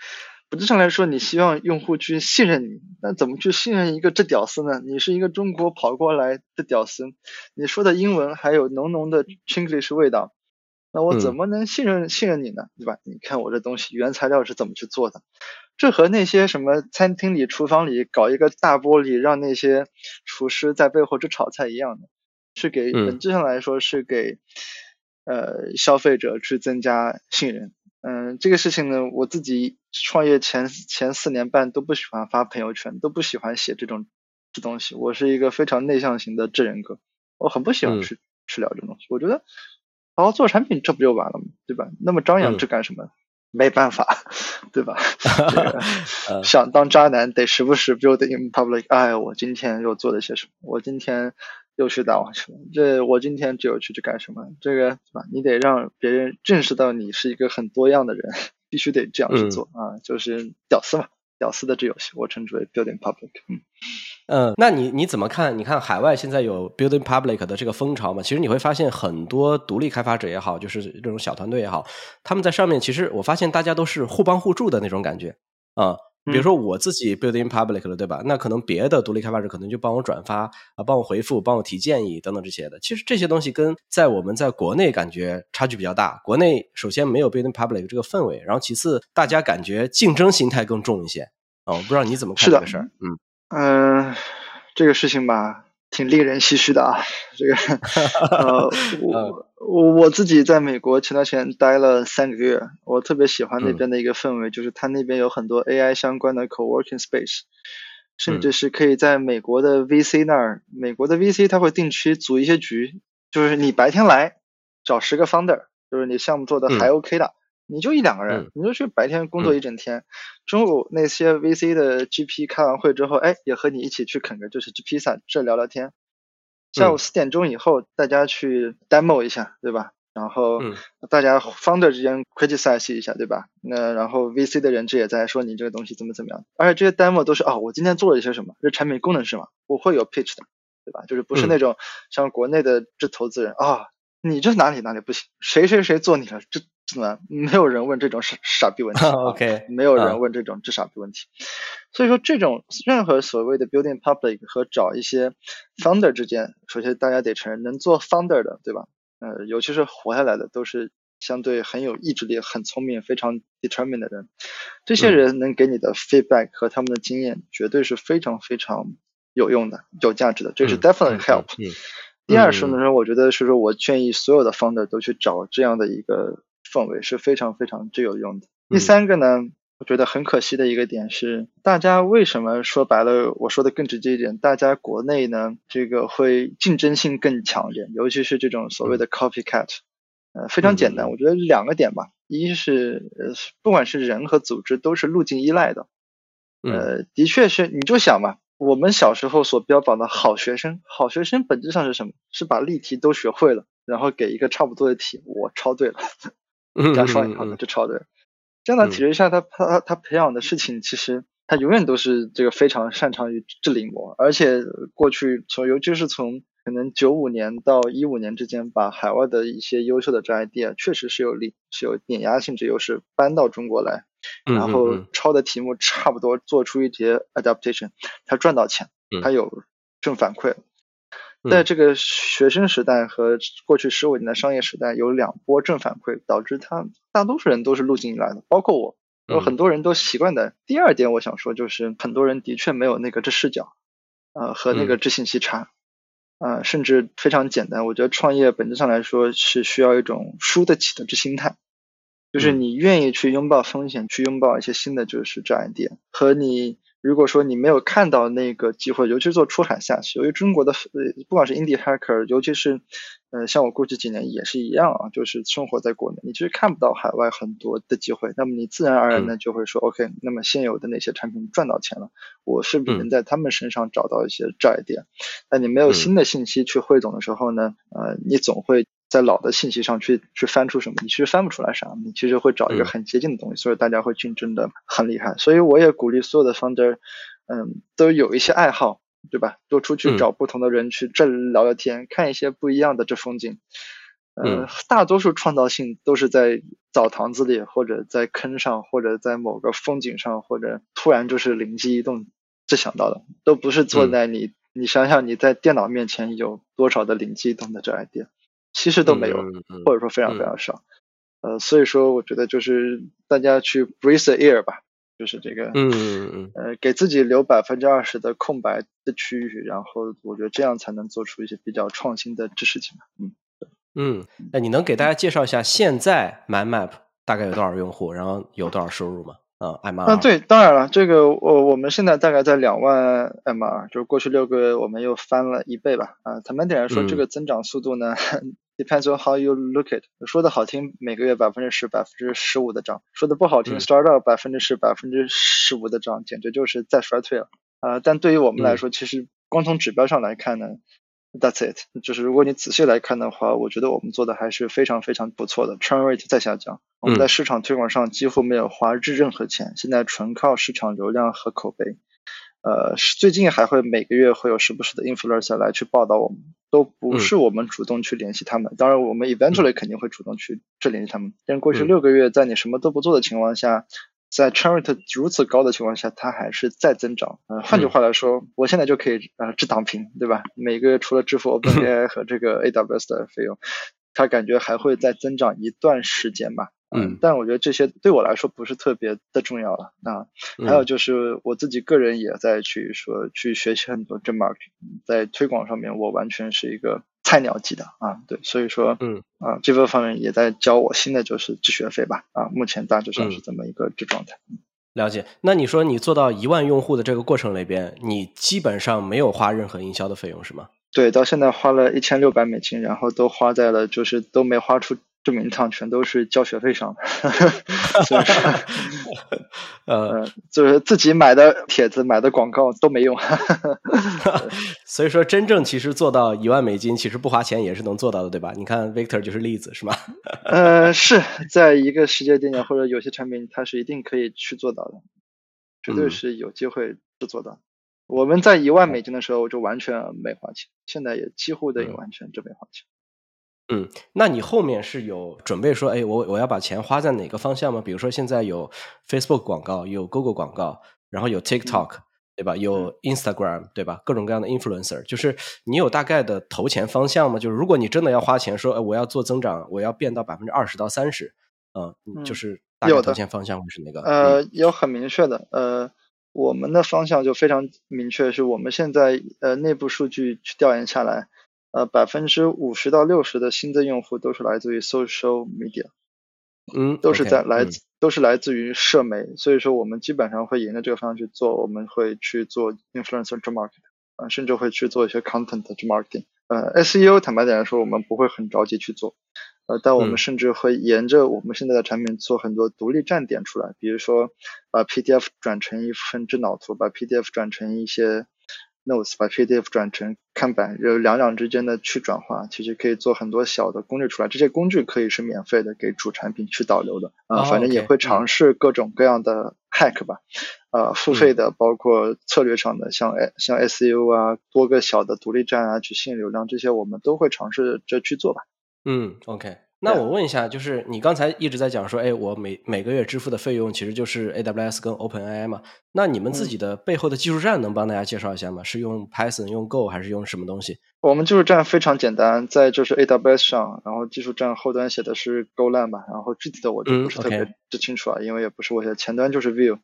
[0.54, 4.80] 本质上来说，你希望用户去信任你，那怎么去信任一个这屌丝呢？
[4.86, 7.06] 你是一个中国跑过来的屌丝，
[7.54, 10.32] 你说的英文还有浓浓的 Chinglish 味道，
[10.92, 12.68] 那我怎嗯么能信任信任你呢？
[12.78, 12.98] 对吧？
[13.02, 15.22] 你看我这东西原材料是怎么去做的，
[15.76, 19.88] 这和那些什么餐厅里、厨房里搞一个大玻璃，让那些
[20.24, 22.06] 厨师在背后去炒菜一样的，
[22.54, 24.38] 是给嗯本质上来说是给
[25.24, 27.72] 呃消费者去增加信任。
[28.06, 34.04] 嗯，这个事情呢，我自己创业前前四年半都不喜欢发朋友圈，都不喜欢写这种
[34.52, 34.94] 这东西。
[34.94, 36.98] 我是一个非常内向型的智人格，
[37.38, 39.06] 我很不喜欢嗯去、去聊这种东西。
[39.08, 39.42] 我觉得
[40.14, 41.46] 好好做产品，这不就完了吗？
[41.66, 41.88] 对吧？
[41.98, 43.08] 那么张扬嗯这干什么？
[43.50, 44.22] 没办法，
[44.72, 44.98] 对吧？
[46.44, 48.84] 想当渣男得时不时 build in public。
[48.88, 50.52] 哎，我今天又做了些什么？
[50.72, 51.32] 我今天
[51.76, 54.46] 又去打网球，这我今天只有去去干什么？
[54.60, 55.24] 这个对吧？
[55.32, 58.32] 你得让别人认识到你是一个很多样的人，
[58.70, 61.08] 必须得这样去做、啊，就是屌丝嘛，
[61.38, 63.30] 屌丝的这游戏，我称之为 building public。
[63.48, 63.60] 嗯。
[64.26, 65.58] 嗯，那你你怎么看？
[65.58, 68.22] 你看海外现在有 building public 的这个风潮嘛？
[68.22, 71.84] 其实你会发现很多独立开发者也好，就是这种小团队也好，
[72.22, 75.36] 他们在上面其实我发现大家都是互帮互助的那种感觉
[75.74, 75.96] 啊。
[76.24, 78.22] 比如说我自己 building public 了，对吧？
[78.24, 82.78] 那可能别的独立开发者可能就帮我转发啊，帮我回复，帮我提建议等等这些的。
[82.80, 86.20] 其实这些东西跟在我们在国内感觉差距比较大。
[86.24, 91.22] 国内首先没有 building public 这个氛围，然后其次大家感觉竞争心态更重一些
[91.64, 91.74] 啊。
[91.74, 92.90] 我不知道你怎么看是的这个事儿？
[93.00, 93.18] 嗯
[93.48, 94.14] 嗯，
[94.74, 97.02] 这个事情吧，挺令人唏嘘的啊。
[97.36, 97.54] 这个，
[98.34, 98.70] 呃，
[99.02, 107.40] 我我我自己在美国前段时间待了三个月，我特别喜欢那边的一个氛围，就是它那边有很多 AI 相关的 co-working space，
[108.18, 113.00] 甚至是可以在美国的 VC 那儿，美国的 VC 他会定期组一些局，
[113.30, 114.36] 就是你白天来
[114.84, 117.32] 找十个 founder，就是你项目做的还 OK 的。
[117.66, 120.04] 你就一两个人，你就去白天工作一整天，
[120.44, 125.90] 中午那些 VC 的 GP 开完会之后，哎，也和你一起去啃个就是吃披萨，这聊聊天。
[126.74, 129.92] 下午四点钟以后，大家去 demo 一下，对吧？
[130.12, 130.60] 然后
[131.08, 133.46] 大家 founder 之间 criticize 一下，对吧？
[133.60, 140.44] 那然后 VC 的人这也在说你这个东西怎么怎么样，而且这些 demo 都是哦，我今天做了一些什么，这产品功能是什么，我会有 pitch 的，
[140.84, 141.04] 对吧？
[141.06, 141.76] 就是不是那种
[142.10, 143.86] 像国内的这投资人啊，
[144.20, 146.60] 你这哪里哪里不行，谁谁谁做你了，这。
[146.86, 147.18] 是吧？
[147.28, 149.04] 没有人问这种傻傻逼问题。
[149.06, 151.26] OK， 没有人问这种这傻逼问题。
[151.92, 155.32] 所以说，这种任何所谓的 building public 和找一些
[155.82, 158.86] founder 之间，首先大家得承认，能做 founder 的，对吧？
[159.20, 164.28] 呃，尤其是活下来的，都是相对很有意志力、很聪明、非常 determined 的人。
[164.84, 168.94] 这些人能给你的 feedback 和他们的经验，绝对是非常非常
[169.32, 170.52] 有用的、有价值的。
[170.54, 171.44] 这是 definitely help。
[172.26, 176.42] 第二是呢，我觉得是说，我建议所有的 founder 都去找这样的一个。
[176.74, 178.48] 氛围是非常非常具有用的。
[178.68, 179.38] 第三个呢，
[179.78, 189.68] 我觉得很可惜的一个点是，大家为什么说白了，我说的更直接一点，大家国内呢这个会竞争性更强一点，尤其是这种所谓的 copycat，
[190.32, 195.86] 呃，非常简单，我觉得两个点吧，一是呃，不管是人和组织都是路径依赖的，
[196.62, 202.12] 呃，的确是，你就想吧，我们小时候所标榜的好学生，好学生本质上是什么？
[202.32, 205.98] 是把例题都学会了，然后给一个差不多的题，我抄对了。
[206.94, 208.02] 加双引号的，就抄对。
[208.64, 214.62] 这样的体制下，他他他培养的事情，其实他永远都是这个非常擅长于治理模，而且
[214.94, 224.04] 过去从尤其是从可能九五年到一五年之间，把海外的一些优秀的这 idea 确实是有力是有碾压性质优势搬到中国来，
[224.46, 227.90] 然后抄的题目差不多做出一些 adaptation，
[228.24, 228.88] 他赚到钱，
[229.22, 229.62] 他有
[230.00, 230.54] 正反馈。
[231.50, 240.54] 在这个学生时代和过去十五年的商业时代，有两波正反馈，导致他大多数人都是路径依赖的，包括我，有很多人都习惯的。
[240.64, 243.74] 第二点，我想说就是，很多人的确没有那个这视角，
[244.32, 245.70] 呃，和那个知信息差，
[246.38, 247.84] 呃，甚至非常简单。
[247.84, 251.56] 我觉得创业本质上来说是需要一种输得起的这心态，
[252.32, 256.78] 就是你愿意去拥抱风险，去拥抱一些新的就是这样一点，和你。
[257.04, 262.80] 如果说你没有看到那个机会，尤其是做出海下去，由于中国的呃，不管是 indie hacker，尤其是
[263.30, 272.08] 呃，像我过去几年也是一样啊，就是生活在国内，你其实看不到海外很多的机会，那么你自然而然的就会说，OK，那么现有的那些产品赚到钱了，
[272.42, 275.04] 我是不是能在他们身上找到一些债点？
[275.50, 278.86] 那你没有新的信息去汇总的时候呢，呃，你总会。
[279.14, 280.96] 在老的信息上去去翻出什么？
[281.02, 285.36] 你其实翻不出来啥，你其实会找一个很接近的东西，所以大家会竞争的很厉害。
[285.38, 286.96] 所以我也鼓励所有的 founder，
[287.46, 289.00] 嗯，都有一些爱好，
[289.30, 289.58] 对吧？
[289.68, 293.60] 多出去找不同的人去这聊聊天，看一些不一样的这风景。
[294.34, 296.60] 嗯，大多数创造性都是在
[296.92, 302.26] 澡堂子里，或者在坑上，或者在某个风景上，或者突然就是灵机一动
[302.66, 308.26] 就想到的，都不是坐在你，你想想你在电脑面前有多少的灵机一动的这 idea。
[308.74, 309.38] 其实都没有，
[309.86, 310.82] 或者说非常非常少，
[311.40, 314.82] 呃，所以说我觉得就是大家去 breathe the air 吧，
[315.16, 323.32] 就是这个，嗯嗯嗯，呃，给自己留百分之二十的空白的区域，然后我觉得这样才能做出一些比较创新的知识情吧，嗯。
[323.96, 326.90] 嗯，那你能给大家介绍一下现在 MyMap
[327.24, 329.36] 大概有多少用户，然后有多少收入吗？
[329.58, 338.16] 啊，MR 啊，对，当然了，这个我我们现在大概在两万 MR，就是过去六个月我们又翻了一倍吧，啊，坦白点来说，这个增长速度呢
[338.76, 340.04] ？Depends on how you look it。
[340.26, 347.48] 说的好听，每个月百分之十、百分之十五的涨；说的不好听，startup 百分之十、百分之十五的涨，简直就是在衰退了。
[347.80, 350.66] 啊，但对于我们来说，其实光从指标上来看呢
[351.38, 351.76] ，That's it。
[352.02, 355.76] 就是如果你仔细来看的话，我觉得我们做的还是非常非常不错的。
[355.76, 361.98] Churn rate 在下降，我们在市场推广上几乎没有花任何钱，现在纯靠市场流量和口碑。
[362.62, 366.38] 呃，最近还会每个月会有时不时的 influencer 来去报道我们，
[366.74, 368.74] 都不是我们主动去联系他们。
[368.76, 371.32] 当然，我们 eventually 肯定会主动去去联系他们。
[371.46, 373.86] 但过去六个月，在你什么都不做的情况下，
[374.28, 377.38] 在 charity 如此高的情况下，它还是在增长。
[377.46, 380.42] 呃，换句话来说，我现在就可以呃只躺平，对吧？
[380.56, 383.56] 每个月除了支付 OpenAI 和这个 AWS 的费用，
[384.12, 386.70] 它感觉还会再增长一段时间吧。
[386.94, 389.92] 嗯，但我觉得这些对我来说不是特别的重要了。
[390.00, 390.26] 那
[390.66, 394.58] 还有就是我自己个人也在去说去学习很多 d r m a r k
[395.04, 404.36] 在推广上面我完全是一个菜鸟级的啊，对，所以说嗯啊这个方面也在教我新的就是治学费吧啊，目前大致上是这么一个这状态。
[404.92, 405.26] 了解。
[405.40, 410.68] 那你说你做到一万用户的这个过程里边，你基本上没有花任何营销的费用是吗？
[410.92, 414.96] 对，到现在花了一千六百美金，然后都花在了就是都没花出。
[415.24, 417.02] 这么一趟全都是交学费上的，
[418.04, 418.52] 所以说，
[419.86, 423.16] 呃，就是自己买的帖子、买的广告都没用。
[424.84, 428.52] 所以说，真正其实做到一万美金，其实不花钱也是能做到的，对吧？
[428.54, 429.94] 你看 Victor 就是例子，是吗？
[430.44, 435.00] 呃，是在一个世界电影或者有些产品，它是一定可以去做到的，
[435.82, 437.58] 绝对是有机会去做到。
[438.06, 442.84] 我们在一万美金的时候就完全没花钱，现在也几乎等于完全就没花钱。
[443.68, 447.80] 嗯，那你后面是有准备说，哎，我我要把钱花在哪个方向吗？
[447.80, 448.70] 比如说现在有
[449.08, 452.00] Facebook 广告，有 Google 广告，然后有 TikTok，
[452.36, 452.56] 对吧？
[452.56, 454.02] 有 Instagram，对吧？
[454.04, 455.34] 各种各样的 influencer，就是
[455.64, 457.38] 你有大概的投钱方向吗？
[457.38, 461.32] 就是如果你真的要花钱，说哎我要做增长，我要变到百分之二十到三十，
[461.72, 464.02] 嗯，就是大概投钱方向会是哪个？
[464.02, 465.90] 呃，有很明确的，呃，
[466.32, 471.28] 我们的方向就非常明确，是我们现在呃内部数据去调研下来。
[471.74, 475.86] 呃，百分之五十到六十的新增用户都是来自于 social media，
[476.72, 486.26] 嗯，都是在来自都是来自于社媒，所以说我们基本上会沿着这个方向去做，我们会去做 influencer marketing，啊，甚至会去做一些 content marketing。
[486.46, 489.16] 呃，SEO 坦白点来说，我们不会很着急去做，
[489.66, 494.30] 呃，但我们甚至会沿着我们现在的产品做很多独立站点出来，比如说
[494.70, 498.26] 把 PDF 转成一份智脑图，把 PDF 转成一些。
[498.84, 504.28] Notes 把 PDF 转成看板，有两两之间的去转化，其实可以做很多小的工具出来。
[504.28, 510.18] 这些工具可以是免费的，给主产品去导流的啊，反正也会尝试各种各样的 hack 吧。
[510.70, 518.42] 呃，付费的，包括策略上的，像像 SEO 啊，多个小的独立站啊，去吸引流量，这些我们都会尝试着去做吧。
[518.84, 519.56] 嗯，OK。
[519.84, 525.62] 那我问一下，就是你刚才一直在讲说，哎，我每每个月支付的费用其实就是 AWS 跟 OpenAI 嘛？
[525.92, 528.64] 那你们自己的背后的技术站能帮大家介绍一下吗？
[528.64, 530.78] 是用 Python、用 Go 还是用什么东西？
[531.00, 539.78] 我们技术站非常简单，在就是 AWS 上，然后技术站后端写的是 GoLang 吧，然后具体的我就不是特别记清楚啊，因为也不是我写，前端就是 Vue，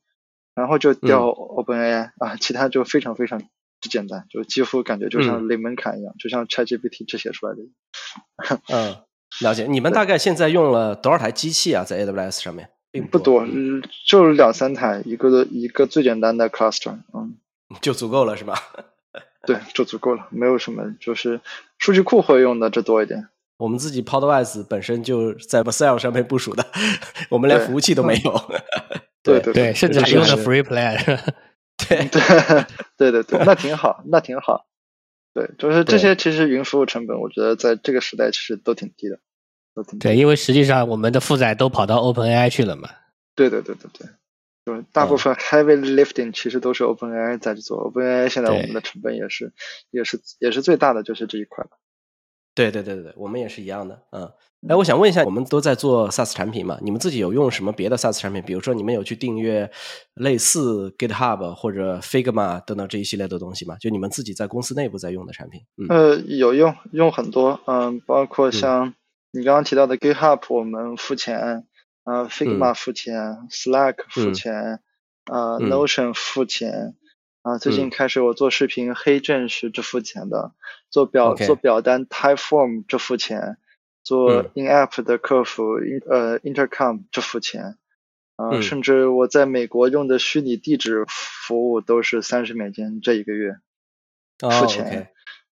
[0.54, 3.38] 然后就调 OpenAI 啊，其他就非常非常
[3.82, 7.60] 之简单，就几乎感觉就像零门槛一样，就像 ChatGPT 这写出来的。
[8.72, 8.96] 嗯。
[9.42, 11.84] 了解，你们大概现在用了多少台机器啊？
[11.84, 17.36] 在 AWS 上面，并不多，嗯就两三台，一个一个最简单的 cluster，嗯，
[17.80, 18.54] 就足够了是吧？
[19.46, 21.40] 对，就足够了，没有什么，就是
[21.78, 23.28] 数据库会用的这多一点。
[23.58, 26.64] 我们自己 Podwise 本身就在 Vercel 上面部署的，
[27.28, 28.32] 我们连服务器都没有。
[29.22, 30.96] 对对对，甚至还用的 Free Plan。
[31.88, 32.20] 对对
[32.96, 34.66] 对对对，那挺好，那挺好。
[35.32, 39.20] 对，就是这些，其实云服务成本，我觉得在这个时代其实都挺低的
[39.74, 39.98] 都挺。
[39.98, 42.88] 对，因为实际上我们的负载都跑到 OpenAI 去了嘛。
[43.36, 44.08] 对对对对对，
[44.66, 49.52] 就是大部分 heavy lifting 其实都是 OpenAI 在做，OpenAI 现在我们的成本也是
[49.90, 51.64] 也是也是最大的就是这一块
[52.54, 54.02] 对对对对对，我们也是一样的。
[54.10, 54.30] 嗯，
[54.68, 56.78] 哎，我想问一下，我们都在做 SaaS 产品嘛？
[56.82, 58.42] 你们自己有用什么别的 SaaS 产品？
[58.42, 59.70] 比如说你们有去订阅
[60.14, 63.76] 类似 GitHub 或者 Figma 等等这一系列的东西吗？
[63.80, 65.60] 就你们自己在公司内部在用的产品？
[65.88, 68.94] 呃，有用，用很多，嗯，包括像。
[69.32, 71.64] 你刚刚提到的 GitHub 我们付钱，
[72.02, 73.14] 呃，Figma 付钱
[73.48, 74.80] ，Slack 付钱，
[75.30, 76.96] 呃，Notion 付钱，
[77.42, 80.52] 啊，最近开始我做视频，黑证是支付钱的，
[80.90, 83.56] 做表做表单 Typeform 支付钱，
[84.02, 85.74] 做 In-App 的客服，
[86.06, 87.78] 呃，Intercom 支付钱，
[88.36, 93.56] 啊，甚至我在美国用的虚拟地址服务都是三十美金这一个月
[94.38, 95.08] 付钱，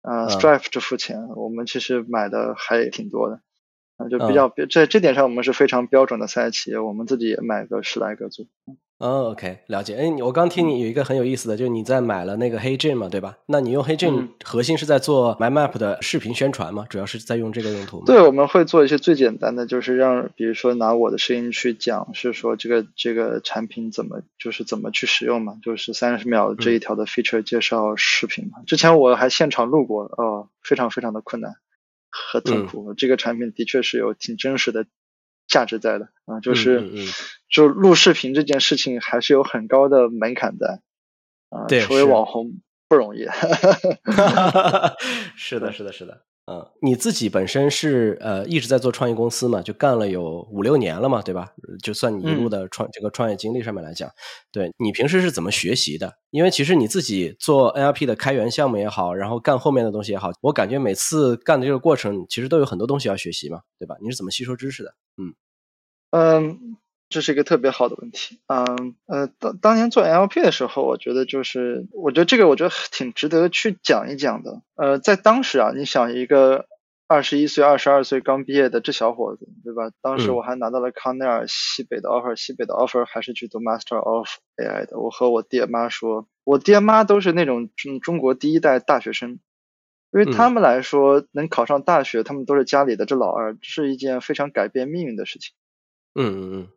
[0.01, 3.41] 啊，Stripe 支付钱，我们其实买的还挺多的。
[3.97, 8.47] 啊就比较在这点上，我们是非常标准的赛企业，我们自己也买个十来个组。
[9.03, 9.95] 哦，OK，了解。
[9.97, 13.37] 哎，我刚听你有一个很有意思的，就是你在买了那个黑 Gym 嘛，对吧？
[13.47, 16.85] 那你用黑 Gym 核心是在做 MyMap 的视频宣传吗？
[16.89, 18.05] 主要是在用这个用途吗？
[18.05, 28.63] 对，我们会做一些最简单的，就是让比如说拿我的声音去讲，是说这个这个产品怎么就是怎么去使用嘛，就是三十秒这一条的 feature 介绍视频嘛。
[28.65, 31.55] 之前我还现场录过，哦，非常非常的困难。
[32.15, 34.85] 和痛苦，这个产品的确是有挺真实的
[35.47, 36.79] 价值在的啊，就是
[37.53, 40.81] 就录视频这件事情还是有很高的门槛的
[41.49, 43.27] 啊，成为网红不容易。
[45.37, 46.23] 是的，是的，是的。
[46.45, 51.53] 嗯，你自己本身是呃一直在做创业公司嘛，就干了有五六年了嘛，对吧？
[51.81, 54.09] 就算你一路的创这个创业经历上面来讲，
[54.51, 56.11] 对你平时是怎么学习的？
[56.31, 63.95] 因为其实你自己做 NLP 的开源项目也好，然后干后面的东西也好，我感觉每次干的这个过程，其实都有很多东西要学习嘛，对吧？
[64.01, 64.95] 你是怎么吸收知识的？
[65.17, 65.33] 嗯
[66.11, 66.77] 嗯。
[67.13, 74.63] 这是一个特别好的问题，嗯呃，当当年做 NLP 的时候，我觉得就是，我觉得这个我觉得挺值得去讲一讲的。
[74.75, 76.65] 呃，在当时啊，你想一个
[77.07, 79.91] 二十一岁、二十二岁刚毕业的这小伙子，对吧？
[80.01, 84.97] 当时我还拿到了康奈尔西北的 offer，西北的 offer 还是去读 Master of AI 的。
[84.99, 89.39] 我和我爹妈说，我爹妈都是那种中中国第一代大学生，
[90.11, 95.53] 因为他们来说，能考上大学，他们都是家里的这老二，是一件非常改变命运的事情。
[96.15, 96.67] 嗯嗯嗯。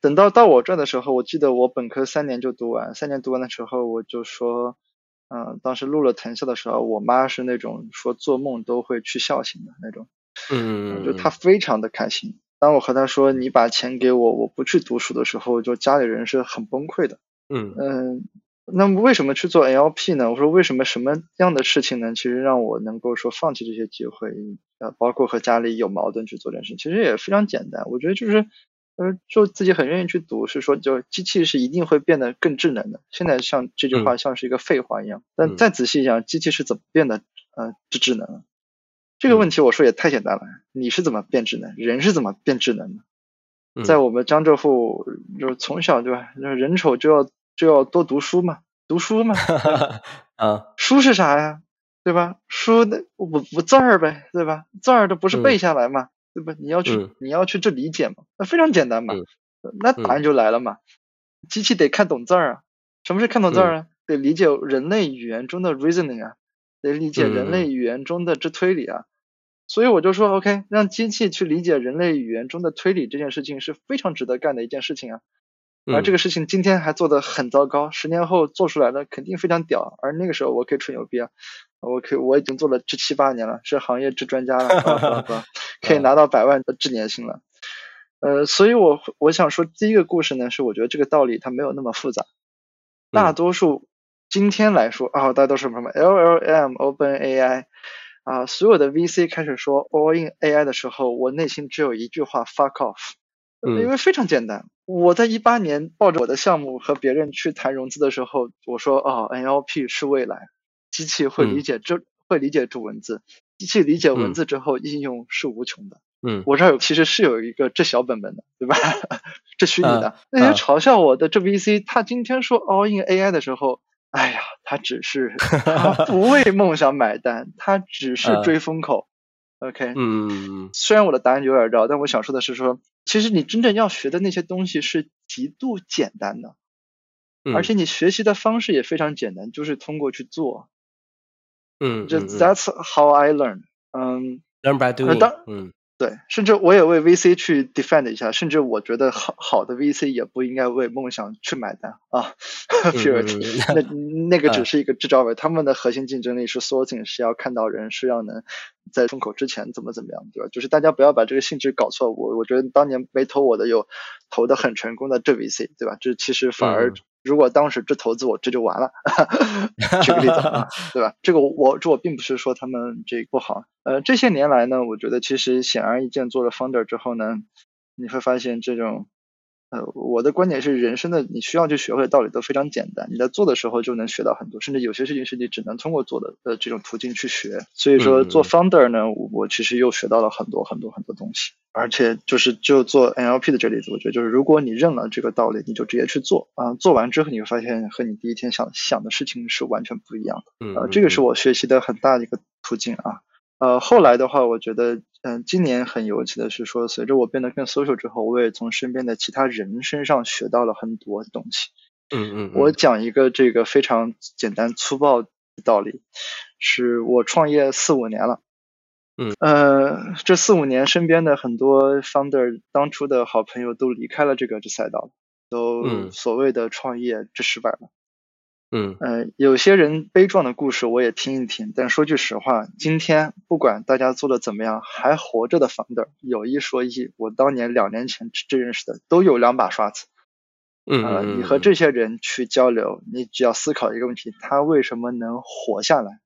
[0.00, 4.76] 等到到我这的时候，我记得我本科三年就读完，三年读完的时候，我就说，
[5.28, 10.08] 嗯，当时录了藤校的时候，我妈是那种说做梦都会去孝心的那种，
[10.50, 12.38] 嗯，就她非常的开心。
[12.58, 17.18] 当我和她说你把钱给我，我不去读书的时候，就家里人是很崩溃的。
[17.48, 18.24] 嗯嗯，
[18.66, 20.30] 那么为什么去做 NLP 呢？
[20.30, 22.14] 我说为什么什么样的事情呢？
[22.14, 24.30] 其实让我能够说放弃这些机会，
[24.78, 27.84] 呃，包括和家里有矛盾去做这件事，其实也非常简单。
[27.86, 28.46] 我觉得就是。
[28.98, 33.00] 呃，就自己很愿意去读，是说就机器是一定会变得更智能的。
[33.10, 37.22] 现在像这句话像是一个废话一样，但再仔细一想，机器是怎么变得
[37.54, 38.42] 呃智智能？
[39.20, 40.42] 这个问题我说也太简单了。
[40.72, 41.74] 你是怎么变智能？
[41.76, 43.84] 人是怎么变智能的？
[43.84, 45.06] 在我们江浙沪，
[45.38, 46.32] 就是从小对吧？
[46.34, 49.36] 人丑就要就要多读书嘛，读书嘛。
[50.34, 51.62] 啊，书是啥呀？
[52.02, 52.36] 对吧？
[52.48, 54.64] 书的不不字儿呗，对吧？
[54.82, 56.08] 字儿都不是背下来嘛。
[56.38, 56.54] 对吧？
[56.60, 58.14] 你要去，你要去这理解嘛？
[58.38, 59.14] 那非常简单嘛。
[59.80, 60.76] 那答案就来了嘛。
[61.48, 62.60] 机器得看懂字儿啊。
[63.02, 63.86] 什么是看懂字儿啊？
[64.06, 66.34] 得理解人类语言中的 reasoning 啊，
[66.80, 69.04] 得理解人类语言中的这推理啊。
[69.66, 75.20] 所以我就说，OK，让机器去理解人类语言中的推理这件事情是非常值得干的一件事情啊。
[75.94, 79.98] 而这个事情今天还做的很糟糕，十年后做出来的肯定非常屌。
[80.02, 81.30] 而那个时候我可以吹牛逼啊，
[81.80, 85.24] 我可以我已经做了这七八年了，是行业之专家了，
[85.80, 87.40] 可以拿到百万的制年薪了。
[88.20, 92.24] 呃，所以我我想说第一个故事呢，是我觉得这个道理它没有那么复杂。
[93.10, 93.88] 大多数
[94.28, 97.64] 今天来说啊，大家都是什么 LLM、OpenAI
[98.24, 103.14] 啊，所有的 VC 开始说 All in AI 的时候，我内心只有一句话：fuck off。
[103.62, 110.48] 因为非常简单，我在一八年抱着我的项目和别人去谈融资的时候，我说哦，NLP 是未来，
[110.90, 113.22] 机器会理解这会理解这文字，
[113.58, 116.00] 机器理解文字之后应用是无穷的。
[116.20, 118.76] 嗯，我这儿有其实是有一个这小本本的，对吧？
[119.56, 123.80] 这虚拟的，那些嘲笑我的这 VC，他今天说 All in AI 的时候，
[124.10, 129.06] 哎呀，他只是 他不为梦想买单，他只是追风口。
[129.60, 136.56] OK，嗯，虽然我的答案有点绕，但我想说的是说，其实你真正要学的那些东西是极度简单的，
[137.54, 140.68] 而且你学习的方式也非常简单，就是通过去做。
[141.80, 143.62] 嗯，就 That's how I learn。
[143.92, 145.42] 嗯，learn by doing。
[145.46, 145.72] 嗯。
[145.98, 152.34] 对，甚至我也为 VC 去 defend 一下，甚至我觉得好好的 VC 也不应该为梦想去买单啊。
[152.68, 153.40] Purity，
[153.74, 153.82] 那
[154.28, 158.44] 那个只是一个制造位，他们的核心竞争力是 sourcing，是要看到人，是要能
[158.92, 160.48] 在风口之前怎么怎么样，对吧？
[160.52, 162.12] 就是大家不要把这个性质搞错。
[162.12, 163.88] 我我觉得当年没投我的有
[164.30, 165.96] 投的很成功的这 VC，对吧？
[166.00, 166.94] 这其实反而。
[167.28, 168.90] 如果当时这投资我这就完了，
[170.02, 171.14] 举个例子啊， 对吧？
[171.22, 177.36] 这个我这我并不是说他们这不好，呃，这些年来呢，我觉得其实显而易见，做了 founder 之后呢，
[177.94, 179.06] 你会发现这种。
[179.70, 187.66] 呃，我的观点是，人生的你需要去学会的道理都非常简单，你在做的时候就能学到很多，甚至有些事情是你只能通过做的呃这种途径去学。
[187.74, 191.52] 所以说做 founder 呢，我其实又学到了很多很多很多东西。
[191.70, 200.66] 而且就是就做 NLP 的这例子，我觉得就是如果你认了这个道理，你就直接去做啊，做完之后你会发现和你第一天想想的事情是完全不一样的。
[200.74, 203.20] 呃，这个是我学习的很大的一个途径啊。
[203.58, 211.70] 呃，后来的话，我觉得，嗯，今年很尤其的是说，随着我变得更 social 之后，我也从身边的其他人身上学到了很多东西。
[212.14, 212.52] 嗯嗯。
[212.54, 215.28] 我讲一个这个非常简单粗暴的
[215.64, 216.02] 道理，
[216.58, 218.40] 是我创业四五年了。
[219.16, 219.34] 嗯。
[219.40, 225.10] 呃，这四五年，身边的很多 founder 当初的好朋友都离开了这个这赛道，
[225.50, 227.90] 都所谓的创业这失败了。
[228.70, 240.06] 嗯呃，有些人悲壮的故事我也听一听，但说句实话，今天不管大家做的怎么样，还活着的 founder 有一说一，我当年两年前这认识的都有两把刷子。
[240.90, 246.20] 嗯你和这些人去交流，你只要思考一个问题：他为什么能活下来？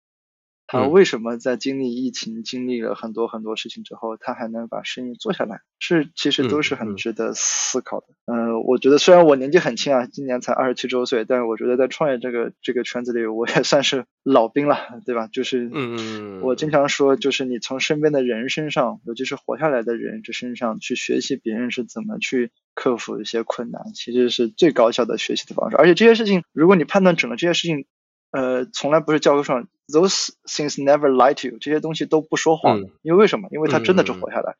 [0.72, 5.60] 他嗯为什么在经历疫情、经历了很多很多事情之后，他还能把生意做下来？
[5.78, 8.06] 是其实都是很值得思考的。
[8.24, 15.28] 嗯、我觉得虽然我年纪很轻啊，今年才二十七周岁，但是我觉得在创业这个这个圈子里，我也算是老兵了，对吧？
[15.30, 25.76] 就是嗯嗯嗯我经常说，就是你从身边的人身上，尤其是活下来的人这身上去学习别人是怎么去克服一些困难，其实是最高效的学习的方式。
[25.76, 27.84] 而且这些事情，如果你判断准了，这些事情，
[28.30, 32.88] 呃，从来不是教科书上，those things never lie to you，这些东西都不说谎的。
[32.88, 33.48] 嗯因为为什么？
[33.50, 34.56] 因为他真的是嗯嗯嗯活下来。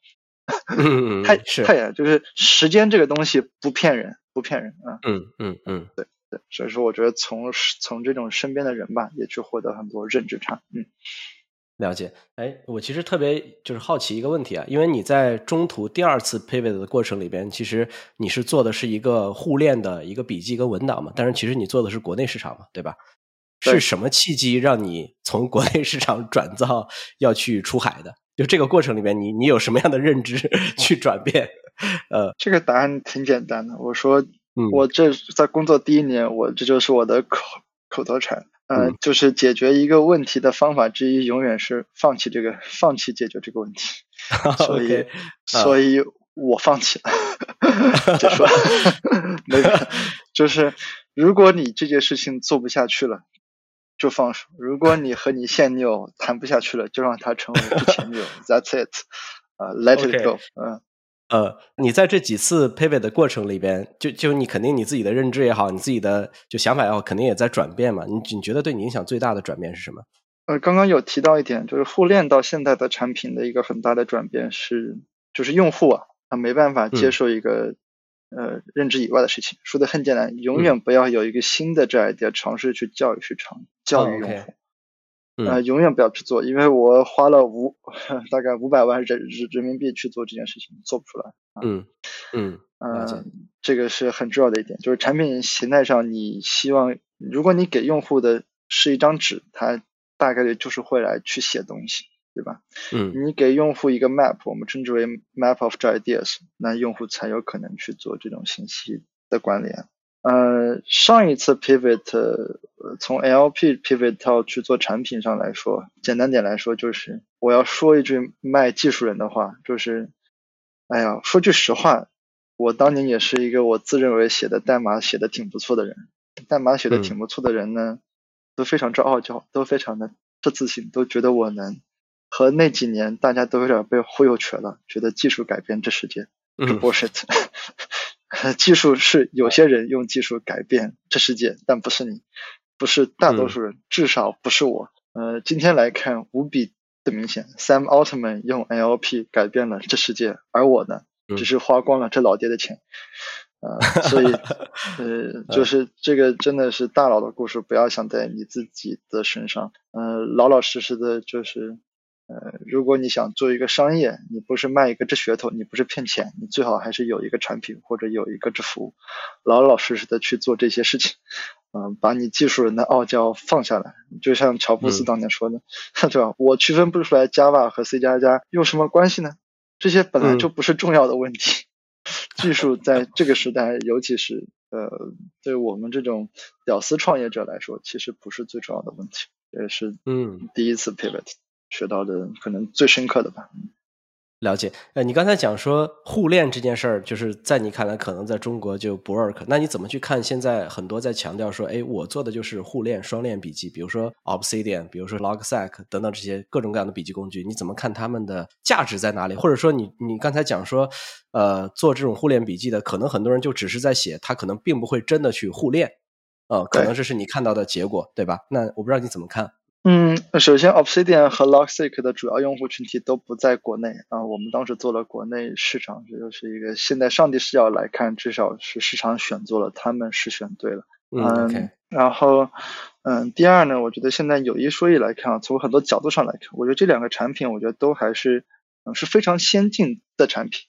[0.76, 4.98] 嗯嗯 太是太就是时间这个东西不骗人，不骗人啊。
[5.06, 6.06] 嗯嗯嗯对，
[6.50, 10.62] 所以说我觉得从从这种身边的人吧，也去获得很多认知差。
[10.74, 10.86] 嗯。
[11.78, 22.96] 了解，哎，我其实特别就是好奇一个问题啊，因为你在中途第二次 pivot 的过程里边，其实你是做的是一个互链的一个笔记跟文档嘛，但是其实你做的是国内市场嘛，对吧？
[23.64, 26.88] 对是什么契机让你从国内市场转到
[27.18, 28.14] 要去出海的？
[28.36, 31.48] 就这个过程里面，你你有什么样的认知去转变？
[32.10, 33.76] 呃，这个答案挺简单的。
[33.78, 37.38] 我说，嗯我这在工作第一年，我这就是我的口
[37.88, 38.46] 口头禅。
[38.68, 43.82] 呃，嗯就是解决一个问题的方法之一，永远是放弃这个，放弃解决这个问题。
[44.56, 45.04] 所以
[45.44, 46.00] 所以
[46.34, 48.18] 我放弃了。
[48.18, 48.46] 就说
[49.46, 49.88] 那个，
[50.32, 50.72] 就是
[51.14, 53.20] 如果你这件事情做不下去了，
[54.02, 58.24] 就放手；如果你和你现女友谈不下去了，就让她成为之前女友。
[58.48, 58.88] That's it，
[59.56, 60.80] 啊、 l e t it go，嗯、
[61.28, 68.04] 呃，你在这几次 pivot 的过程里边，就就你肯定你自己的认知也好，你自己的就想法也好，肯定也在转变嘛。
[68.06, 70.02] 你你觉得对你影响最大的转变是什么？
[70.46, 74.98] 呃，刚刚有提到一点，就是互链到现在的产品的一个很大的转变是，
[75.32, 77.76] 就是用户啊，他没办法接嗯受一个、
[78.36, 79.58] 呃认知以外的事情。
[79.62, 84.34] 说的很简单，永嗯远不要有一个新的这 idea 尝试去教育市场、教育用户。
[84.34, 84.54] 哦 OK
[85.34, 87.74] 嗯呃，永远不要去做，因为我花了五
[88.30, 91.32] 大概五百万人人人民币去做这件事情，做不出来。
[91.62, 91.86] 嗯
[92.34, 99.82] 嗯了解嗯，这个是很重要的一点，就是产品形态上，你希望如果你给用户的是一张纸，他
[100.18, 102.04] 大概率就是会来去写东西，
[102.34, 102.60] 对吧？
[102.92, 109.86] 嗯你给用户一个 map，我们称之为 map of ideas，那用户才有可能去做这种信息的关联。
[110.22, 120.10] 呃，上一次 pivot，呃，从 LP pivot 到去做产品上来说，简单点来说，就是我要说一句卖技术人的话，就是，
[120.86, 122.06] 哎呀，说句实话，
[122.56, 125.96] 我当年也是一个我自认为写的代码写的挺不错的人，
[126.46, 127.98] 代码写的挺不错的人呢，
[128.54, 131.80] 都非常之傲娇，都非常的不自信，都觉得我能。
[132.34, 137.12] 和那几年大家都有点被忽悠瘸了，觉得技术改变这世界，这嗯 bullshit。
[138.56, 142.22] 技术是有些人用技术改变这世界，但不是你，
[142.78, 144.88] 不是大多数人，至少不是我。
[145.12, 146.72] 呃，今天来看无比
[147.04, 152.80] 的明显，Sam Altman 用 NLP 改变了这世界，而我呢，嗯只是花光了这老爹的钱。
[153.60, 153.78] 呃，
[154.08, 154.32] 所以，
[154.98, 159.70] 呃，就是这个真的是大佬的故事，不要想在你自己的身上。
[159.90, 161.76] 呃，老老实实的，就是，
[162.32, 168.94] 呃，如果你想做一个商业，你不是卖一个这噱头，你不是骗钱，你最好还是有一个产品或者有一个这服务，
[169.44, 171.12] 老老实实的去做这些事情。
[171.74, 175.60] 嗯、把你技术人的傲娇放下来，就像乔布斯嗯当年说的，
[176.10, 176.34] 对吧？
[176.38, 179.36] 我区分不出来 Java 和 C 加加有什么关系呢？
[179.78, 181.64] 这些本来嗯就不是重要的问题。
[182.36, 186.28] 技术在这个时代，尤其是呃，对我们这种
[186.66, 191.24] 屌丝创业者来说，其实不是最重要的问题，也是嗯，第一次 pivot
[191.72, 193.48] 学到的可能最深刻的吧。
[194.40, 194.72] 了解。
[194.94, 209.36] 呃，你刚才讲说互链这件事儿，就是在你看来可能在中国就不 work，那你怎么去看现在很多在强调说，哎，我做的就是互链双链笔记，比如说 Obsidian，比如说 Logseq 等等这些各种各样的笔记工具，你怎么看他们的价值在哪里？
[209.36, 210.90] 或者说你你刚才讲说，
[211.30, 215.88] 呃，做这种互链笔记的，可能很多人就只是在写，他可能并不会真的去互链，
[216.48, 218.40] 呃，可能这是你看到的结果，对吧？
[218.50, 219.52] 那我不知道你怎么看。
[219.84, 224.24] 嗯，首先 Obsidian 和 Logseq 的主要用户群体都不在国内啊。
[224.24, 230.84] 我们当时做了国内市场，这就是一个现在上帝视角来看，至少是市场选做了，他们是选对了。
[231.10, 232.48] 嗯然后，
[233.02, 238.44] 嗯，第二呢，我觉得现在有一说一来看啊，从很多角度上来看，我觉得这两个产品，我觉得都还是，
[238.84, 240.68] 嗯，是非常先进的产品。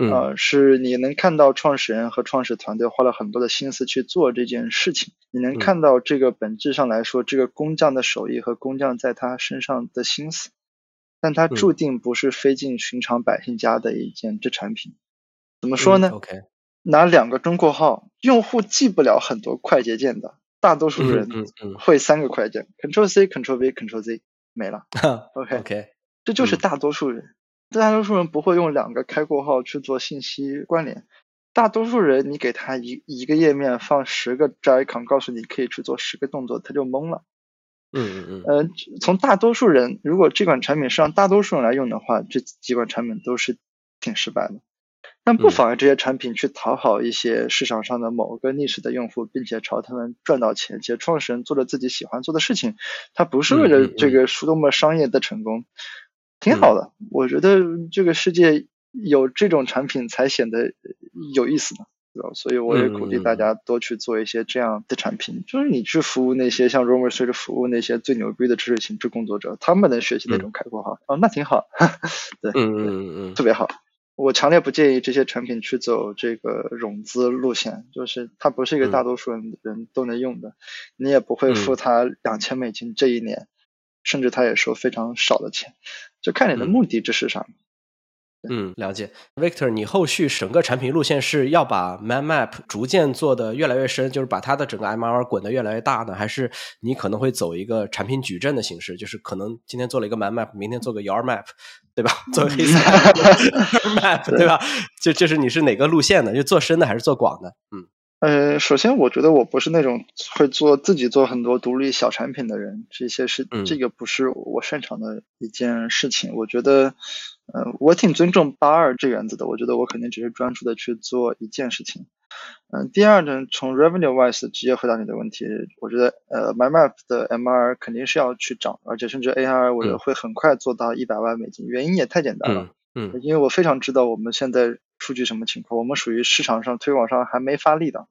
[0.00, 10.50] 嗯呃，是你能看到创始人和创始团队花了很多的心思去做这件事情，你能嗯看到这个本质上来说，这个工匠的手艺和工匠在他身上的心思，
[11.20, 14.94] 但他嗯注定不是飞进寻常百姓家的一件这产品。
[15.60, 16.08] 怎么说呢？
[16.08, 16.42] 嗯？OK，
[16.82, 21.28] 拿两个中括号，用户记不了很多快捷键的，大多数人
[21.78, 24.22] 会三个快捷键，Ctrl C、Ctrl V、Ctrl Z。
[24.52, 24.84] 没了。
[25.34, 25.86] OK
[26.24, 27.36] 这就是嗯大多数人。
[27.70, 31.06] 大多数人不会用两个开括号去做信息关联。
[31.52, 37.22] 大多数人，你给他一一个页面放十个 j icon，告诉你可以去做十个动作，他就懵了。
[37.92, 38.68] 嗯嗯嗯呃，
[39.00, 43.58] 从大多数人，如果这款产品是让大多数人来用的话，这几款产品都是
[44.00, 44.60] 挺失败的。
[45.22, 50.80] 但不嗯妨碍这些产品去讨好一些市场上的某个 niche 的用户，并且朝他们赚到钱。
[50.80, 52.76] 且创始人做着自己喜欢做的事情，
[53.12, 55.64] 他不是为了这个是多么商业的成功，
[56.40, 56.92] 挺好的。
[57.10, 57.60] 我觉得
[57.92, 60.72] 这个世界有这种产品才显得
[61.34, 61.86] 有意思呢。
[62.12, 62.30] 对吧？
[62.34, 71.68] 所以我也鼓励大家多去做一些这样的产品，就是你去服务那些像 Romer 随着服务那些最牛逼的知识型制工作者，他们能学习那种开括号，哦，那挺好，
[72.42, 73.68] 对，嗯嗯嗯嗯特别好。
[74.16, 80.56] 我强烈不建议这些产品去走这个融资路线，就是它不是一个大多数人人都能用的，
[80.96, 83.46] 你也不会付他两千美金这一年，
[84.02, 85.74] 甚至他也收非常少的钱，
[86.22, 87.46] 就看你的目的这是啥。
[88.48, 96.50] 嗯，了解，Victor，你后续整个产品路线是要把 Man Map 逐渐做的越来越深，就是把它的整个 MRR 滚得越来越大呢，还是
[96.80, 101.44] 你可能会走一个产品矩阵的形式，就是可能今天做了一个 Man Map，明天做个 Your Map，
[101.94, 102.12] 对吧？
[102.32, 104.58] 做个黑色 Map，对吧？
[105.02, 106.34] 就就是你是哪个路线的？
[106.34, 107.54] 就做深的还是做广的？
[107.76, 107.84] 嗯。
[108.20, 110.04] 呃，首先我觉得我不是那种
[110.36, 116.34] 会做自己做很多独立小产品的人，这些是、嗯、这个不是我擅长的一件事情。
[116.34, 116.94] 我觉得，
[117.50, 119.46] 呃，我挺尊重八二这原则的。
[119.46, 122.04] 我觉得我肯定只是专注的去做一件事情。
[122.70, 125.46] 嗯、呃，第二呢，从 revenue wise 直接回答你的问题，
[125.80, 131.66] 我觉得呃，MyMap 的 MR 肯定是要去涨，而且甚至 AR 我觉得会很快做到一百万美金。
[131.66, 134.76] 原因也太简单了，嗯，嗯因为我非常知道我们现在。
[135.00, 135.76] 数据什么情况？
[135.76, 138.06] 我们属于市场上推广上还没发力的，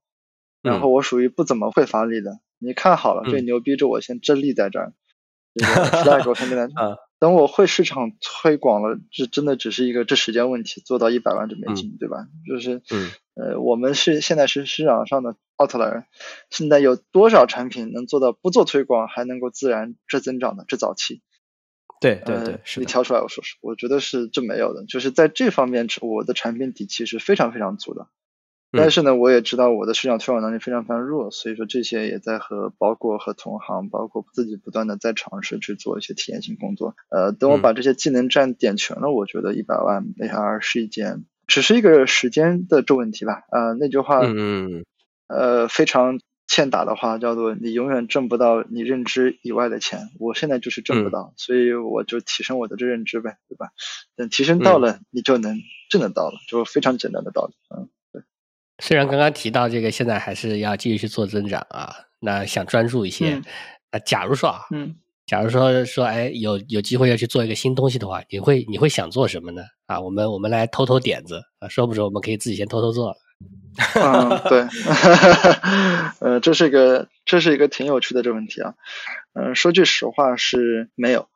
[0.61, 2.39] 然后我属于不怎么会发力的。
[2.57, 4.93] 你看好了，这牛逼，这我先真立在这儿。
[5.55, 6.67] 这个 flag 我先立在
[7.19, 12.27] 等我会市场推广了，这真的只是一个这时间问题，做到一百万这美金，对吧？
[12.47, 12.81] 就是，
[13.35, 16.05] 呃，我们是现在是市场上的 outlier，
[16.49, 20.63] 现在有多少产品能做到不做推广还能够自然这增长的？
[20.67, 21.21] 这早期。
[21.99, 28.07] 对对对，呃、是你挑出来，我说是，我觉得是这没有的，就是在这方面，我的产品底气是非常非常足的。
[28.71, 36.95] 但是呢，我也知道我的市场推广能力非常非常弱，所以说这些也在和包括和同行，包括自己不断的在尝试去做一些体验性工作。
[37.09, 43.41] 呃，等我把这些技能站点全了，我觉得一百万 AR 是一件只是一个时间的这问题吧。
[43.51, 44.85] 呃，那句话，嗯
[45.27, 46.19] 呃，非常。
[46.51, 53.67] 欠打的话叫做你永远挣不到你认知以外的钱，我现在就是挣不到，嗯、所以我就提升我的这认知呗，对吧？
[54.15, 55.59] 等提升到了，嗯、你就能
[55.91, 57.53] 挣得到了，就非常简单的道理。
[57.69, 58.23] 嗯，对。
[58.79, 63.35] 虽然刚刚提到这个，现在还是要继续去做增长啊，那想专注一些。
[63.35, 63.43] 嗯、
[63.91, 64.95] 那假如说啊，嗯，
[65.27, 69.61] 假如说说，哎，有有机会要去做一个新东西的话，你会你会想做什么呢？
[69.85, 73.17] 啊，我们我们来偷偷点子啊，说不准我们可以自己先偷偷做了。
[73.95, 74.67] 嗯，对，
[76.19, 78.75] 呃，这是一个这是一个挺有趣的这个问题啊。
[79.33, 81.29] 嗯、说句实话是没有。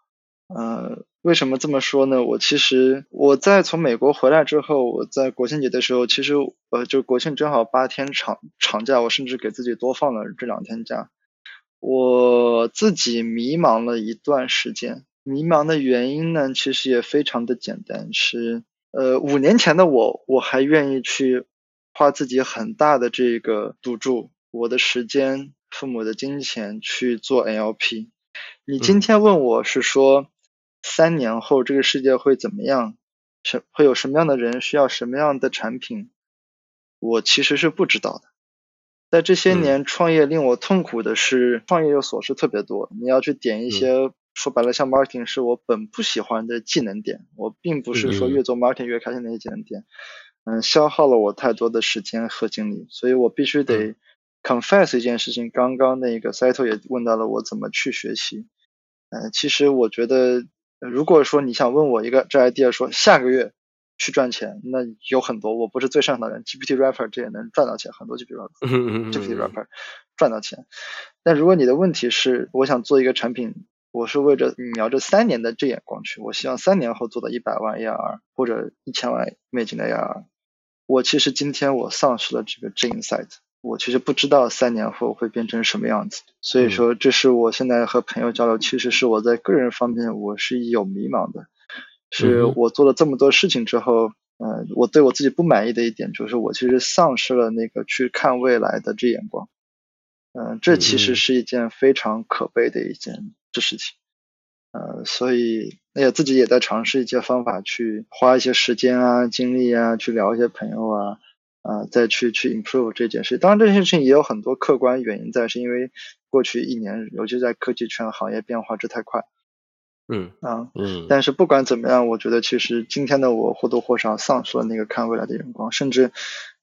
[0.54, 2.22] 呃，为什么这么说呢？
[2.24, 6.34] 我其实我在从美国回来之后，我在国庆节的时候，其实
[6.70, 11.10] 呃，就国庆正好八天长长假，我甚至给自己多放了这两天假。
[11.80, 21.46] 我自己迷茫了一段时间，迷茫的原因呢，其实也非常的简单，是呃，五年前的我，我还愿意去。
[21.94, 28.10] 花自己很大的这个赌注，我的时间、父母的金钱去做 NLP。
[28.66, 30.28] 你今天问我是说，
[30.82, 32.98] 三年后这个世界会怎么样？
[33.44, 36.10] 什会有什么样的人需要什么样的产品？
[37.00, 38.24] 我其实是不知道的。
[39.12, 49.86] 在这些年创业令我痛苦的是，创业又琐事特别多，你要去点一些，说白了像 marketing 是我本不喜欢的技能点，我并不是说越做 marketing 越开心的一些技能点。
[50.46, 53.96] 嗯，消耗了我太多的时间和精力，所以我必须得
[54.44, 55.50] confess 一件事情。
[55.50, 58.46] 刚刚那个 Saito 也问到了我怎么去学习。
[59.10, 60.44] 呃，其实我觉得，
[60.80, 63.54] 如果说你想问我一个这 idea 说下个月
[63.98, 64.80] 去赚钱，那
[65.10, 69.68] 有很多，我不是最擅长的人，GPT rapper 这也能赚到钱，很多 GPT rapper，GPT rapper
[70.18, 70.66] 赚到钱。
[71.24, 73.54] 但如果你的问题是，我想做一个产品，
[73.92, 80.26] 我是为着瞄着三年的这眼光去，我希望三年后做到一百万 ARR 或者一千万美金的 ARR。
[80.86, 83.30] 我其实今天我丧失了这个 insight，
[83.62, 91.48] 我其实不知道三年后会变成什么样子，所以说这是我现在和朋友交流，其实是我在个人方面我是有迷茫的，
[92.12, 99.48] 是我做了这么多事情之后，呃，我对我自己不满意的一点就是我其实丧失了那个去看未来的这眼光，
[100.34, 103.96] 嗯、呃，这其实是一件非常可悲的一件这事情。
[104.74, 111.20] 呃，所以也自己也在尝试一些方法，去花一些时间啊、精力啊，去聊一些朋友啊，
[111.62, 113.38] 啊，再去去 improve 这件事。
[113.38, 115.92] 当然，这件事情也有很多客观原因在，是因为
[116.32, 119.24] 过去一年，尤其在科技圈行业变化之太快。
[120.08, 126.12] 嗯啊，嗯，但是不管怎么样，我觉得其实今天的我或多或少丧失了那个看未来的眼光，甚至，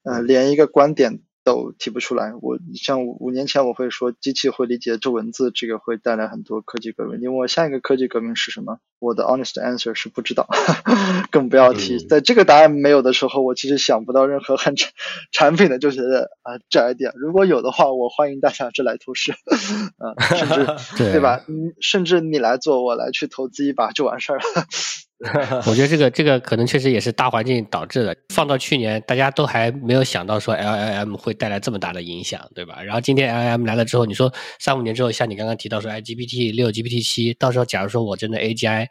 [0.02, 1.20] 呃，连一个观点。
[1.44, 2.32] 都提不出来。
[2.40, 7.20] 我像五五年前我会说机器会理解这文字，这个会带来很多科技革命。
[7.20, 8.78] 你问我下一个科技革命是什么？
[8.98, 10.46] 我的 honest answer 是不知道，
[11.32, 11.98] 更不要提。
[12.06, 14.90] 在这个答案没有的时候，我其实想不到任何很产
[15.32, 20.66] 产品的，就觉得啊这 idea 如果有的话，我欢迎大家这来投试，啊，甚至
[21.12, 21.44] 对吧？
[21.48, 24.44] 嗯，甚至你来做，我来去投资一把就完事儿了。
[25.66, 28.16] 我觉得这个这个可能确实也是大环境导致的。
[28.32, 32.82] 放到去年，大家都还没有想到说 L L M 会带来这么大的影响，对吧？
[32.82, 38.88] 然后今天 L L M 来了之后，你说三五年之后，像你刚刚提到说，哎，G P T 六、G P T 七，到时候假如说我真的 A G I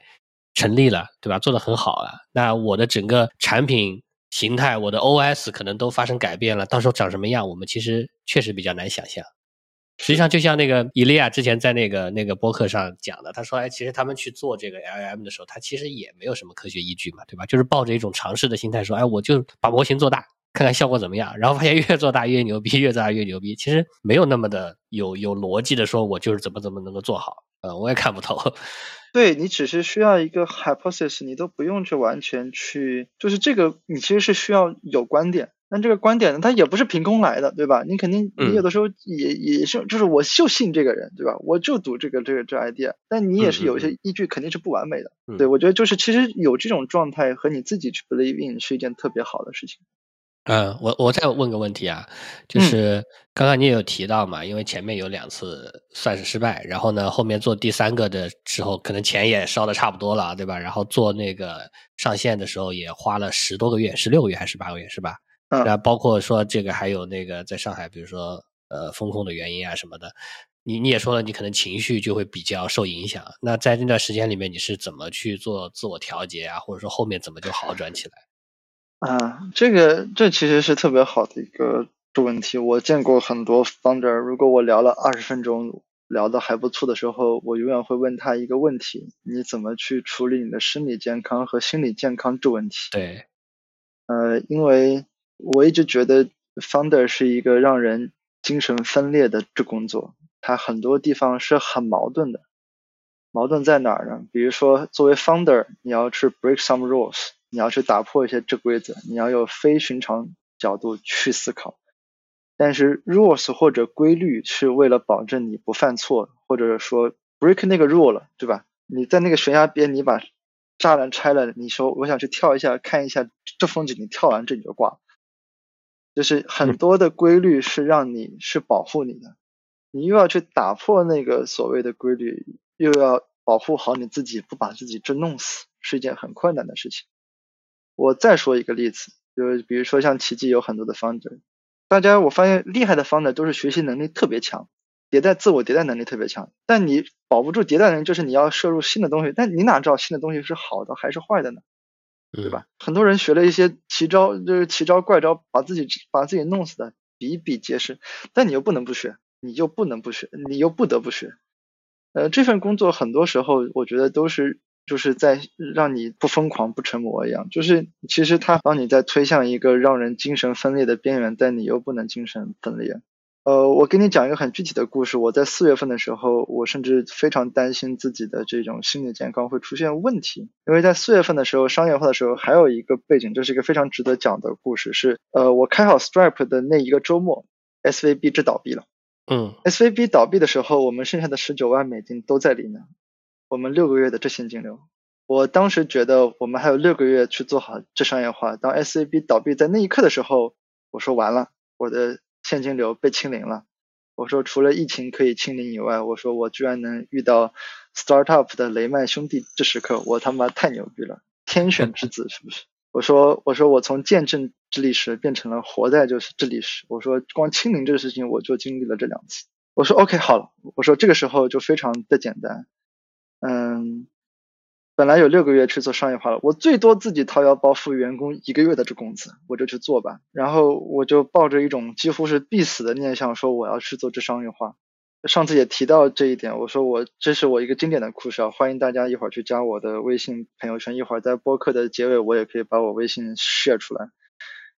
[0.54, 1.40] 成立了，对吧？
[1.40, 9.26] 做的很好了，那我的整个产品形态，我的 O S 可能都发生改变了，到时候长什么样，我们其实确实比较难想象。
[10.02, 17.46] 实际上，就像那个伊利亚之前在那个那个博客上讲的，他说：“哎，其实他们去做这个 LLM 的时候，他其实也没有什么科学依据嘛，对吧？
[17.46, 21.38] 就是抱着一种尝试的心态说，哎，我就把模型做大，看看效果怎么样。
[21.38, 23.56] 然后发现越做大越牛逼，越做大越牛逼。
[23.56, 27.44] 其实没有那么的有有逻辑的说，我就是怎么怎么能够做好。
[27.62, 28.56] 呃，我也看不透。
[29.12, 37.84] 对你只是需要一个 hypothesis，你都不用去完全去，就是这个你其实是需要有观点。”那这个观点呢，它也不是凭空来的，对吧？
[37.88, 41.38] 你肯定，你有的时候也也是，就是我就信这个人，对吧？
[41.42, 45.12] 我就赌这个这个这 idea，但你也是有一些依据，肯定是不完美的。
[45.38, 49.78] 对我觉得就是其实有这种状态和你自己去 believe in 是一件特别好的事情。
[50.46, 52.08] 嗯，我我再问个问题啊，
[52.48, 53.04] 就是
[53.36, 60.58] 刚刚你也有提到嘛，因为前面有两次算是失败，然后呢，后面做第三个的时候，可能钱也烧的差不多了，对吧？
[60.58, 65.18] 然后做那个上线的时候也花了十多个月，十六个月还是八个月，是吧？
[65.50, 70.12] 那包括说这个还有那个在上海，比如说呃风控的原因啊什么的，
[70.64, 73.24] 你你也说了，你可能情绪就会比较受影响。
[73.42, 76.60] 那在那段时间里面，你是怎么去做自我调节啊？
[76.60, 78.12] 或者说后面怎么就好转起来？
[79.00, 81.88] 啊，这个这其实是特别好的一个
[82.22, 82.58] 问题。
[82.58, 92.76] 我见过很多 founder，如果我聊了二十分钟聊的还不错的时候，我永远会问他一个问题：你怎么去处理你的生理健康和心理健康这问题？
[92.92, 93.26] 对，
[94.08, 95.06] 呃，因为。
[95.42, 98.12] 我一直觉得 founder 是一个让人
[98.42, 102.42] 精神分裂的这工作，它很多地方是很矛盾的。
[103.32, 104.26] 矛盾在哪儿呢？
[104.32, 111.80] 比如说，作为 founder，你要去 break some rules，你要去打破一些这规则，你要有非寻常角度去思考。
[112.58, 118.66] 但是 rules 或者规律是为了保证你不犯错，或者说 break 那个 rule 了，对吧？
[118.88, 120.22] 你在那个悬崖边，你把
[120.78, 123.30] 栅栏拆了，你说我想去跳一下，看一下
[123.60, 125.00] 这风景，你跳完这你就挂了。
[126.20, 129.38] 就是很多的规律是让你是保护你的，
[129.90, 132.46] 你又要去打破那个所谓的规律，
[132.76, 137.08] 又要保护好你自己，不把自己真弄死，是一件很困难的事情。
[137.96, 141.40] 我再说一个例子，就比如说像奇迹有很多的 founder，
[141.88, 144.68] 大家我发现厉害的 founder 都是学习能力特别强，
[145.10, 151.62] 迭代自我迭代能力特别强，但你保不住迭代能力，就是你要摄入新的东西，但你哪知道新的东西是好的还是坏的呢？
[152.32, 152.66] 对吧？
[152.78, 158.00] 很多人学了一些奇招，就是奇招怪招，把自己把自己弄死的比比皆是。
[158.34, 161.34] 但你又不能不学，你又不能不学，你又不得不学。
[162.14, 165.42] 呃，这份工作很多时候我觉得都是就是在
[165.76, 173.02] 让你不疯狂不成魔一样，就是其实它帮你在推向一个让人精神分裂的边缘，但你又不能精神分裂。
[173.44, 175.18] 呃，我给你讲一个很具体的故事。
[175.18, 184.94] 我在四月份的时候，我甚至非常担心自己的这种心理健康会出现问题，因为在四月份的时候，商业化的时候，还有一个背景，这是一个非常值得讲的故事。
[184.94, 187.46] 是呃，我开好 Stripe 的那一个周末
[187.82, 188.84] ，SVB 就倒闭了。
[189.26, 192.84] 嗯，SVB 倒闭的时候，我们剩下的十九万美金都在里面，
[193.48, 194.80] 我们六个月的这现金流。
[195.26, 198.58] 我当时觉得我们还有六个月去做好这商业化。
[198.58, 200.54] 当 SVB 倒闭在那一刻的时候，
[200.92, 202.20] 我说完了，我的。
[202.50, 203.64] 现金流被清零了，
[204.16, 207.54] 我说除了疫情可以清零以外，我说我居然能遇到
[207.96, 212.64] startup 的雷曼兄弟这时刻，我他妈太牛逼了，天选之子是不是？
[212.92, 219.46] 我说我说我从见证这历史变成了活在就是这历史，我说光清零这个事情我就经历了这两次，
[219.76, 222.66] 我说 OK 好了，我说这个时候就非常的简单，
[223.42, 224.09] 嗯。
[225.00, 230.20] 本来有六个月去做商业化了，我最多自己掏腰包付员工一个月的这工资，我就去做吧。
[230.34, 234.76] 然后我就抱着一种几乎是必死的念想，说我要去做这商业化。
[235.24, 244.10] 上次也提到这一点，我说我这是我一个经典的故事啊，欢迎大家一会儿去加我的微信朋友圈，一会儿在播客的结尾我也可以把我微信 share 出来。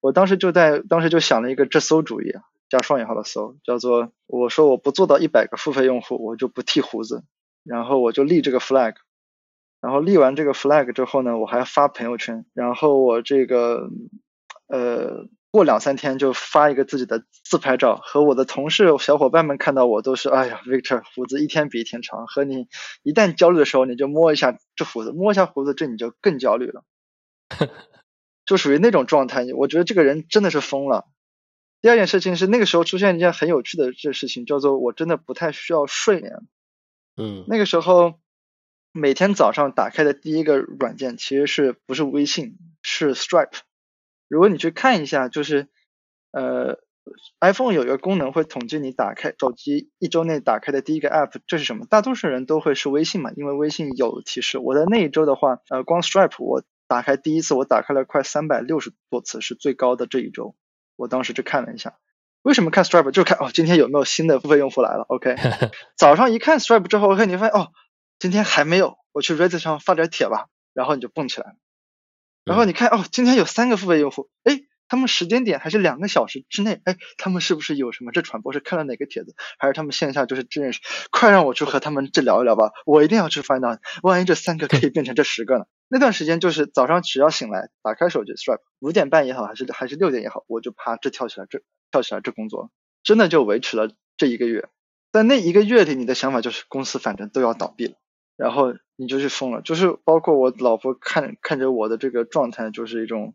[0.02, 2.34] 我当时就在当时就想了一个这馊主意，
[2.68, 7.24] 加双引号的馊，叫做我说我不做到一百个付费用户，我就不剃胡子，
[7.64, 8.96] 然后我就立这个 flag，
[9.80, 13.88] 然后立完这个 flag 之后呢，我还发朋友圈，然后我这个
[14.66, 15.28] 呃。
[15.52, 22.28] 过两三天就发一个自己的自拍照，和我的同事小伙伴们看到我都是，哎呀，Victor 胡子一天比一天长。
[22.28, 22.68] 和你
[23.02, 26.84] 一旦焦虑的时候，你就摸一下这胡子，摸一下胡子，这你就更焦虑了，
[28.46, 29.44] 就属于那种状态。
[29.56, 31.08] 我觉得这个人真的是疯了。
[31.82, 36.46] 第二件事情是那个时候出现一件很有趣的这事情，叫做我真的不太需要睡眠。
[37.16, 38.19] 嗯，那个时候
[38.92, 43.60] 每天早上打开的第一个软件其实是不是微信，是 Stripe。
[44.28, 45.68] 如果你去看一下，就是
[46.32, 46.78] 呃
[47.40, 51.86] ，iPhone 有一个功能会统计你打开手机一周内打开的第一个 App，这是什么？
[51.86, 54.58] 大多数人都会是微信嘛，因为微信有提示。
[54.58, 60.56] 我在那一周的话，呃，光 Stripe 我打开第一次，我打开了快三百六十多次，是最高的这一周。
[60.96, 61.94] 我当时就看了一下，
[62.42, 63.10] 为什么看 Stripe？
[63.12, 65.36] 就看哦，今天有没有新的付费用户来了？OK，
[65.96, 67.72] 早上一看 Stripe 之后，OK，你发现哦，
[68.20, 71.56] 今天还没有，我去 Reddit 上发点帖吧，然后你就蹦起来了。
[72.44, 78.12] 然后你看哦，今天有三个付费用户，哎，他们时间点还是两个小时之内，哎，他们是不是有什么？
[78.12, 80.80] 这传播是看了哪个帖子，还是他们线下就是真认识？
[81.10, 85.64] 快让我去和他们这聊一聊吧，我一定要去 find out，万一这三个可以变成这十个呢？
[85.88, 92.70] 那段时间就是早上只要醒来，打开手机，Stripe，五点半也好，还是还是六点也好，我就啪这跳起来，这跳起来这工作，
[93.02, 94.68] 真的就维持了这一个月。
[95.10, 97.94] 在那一个月里，你的想法就是公司反正都要倒闭了。
[98.40, 103.34] 然后你就去疯了，就是包括我老婆看看着我的这个状态，就是一种，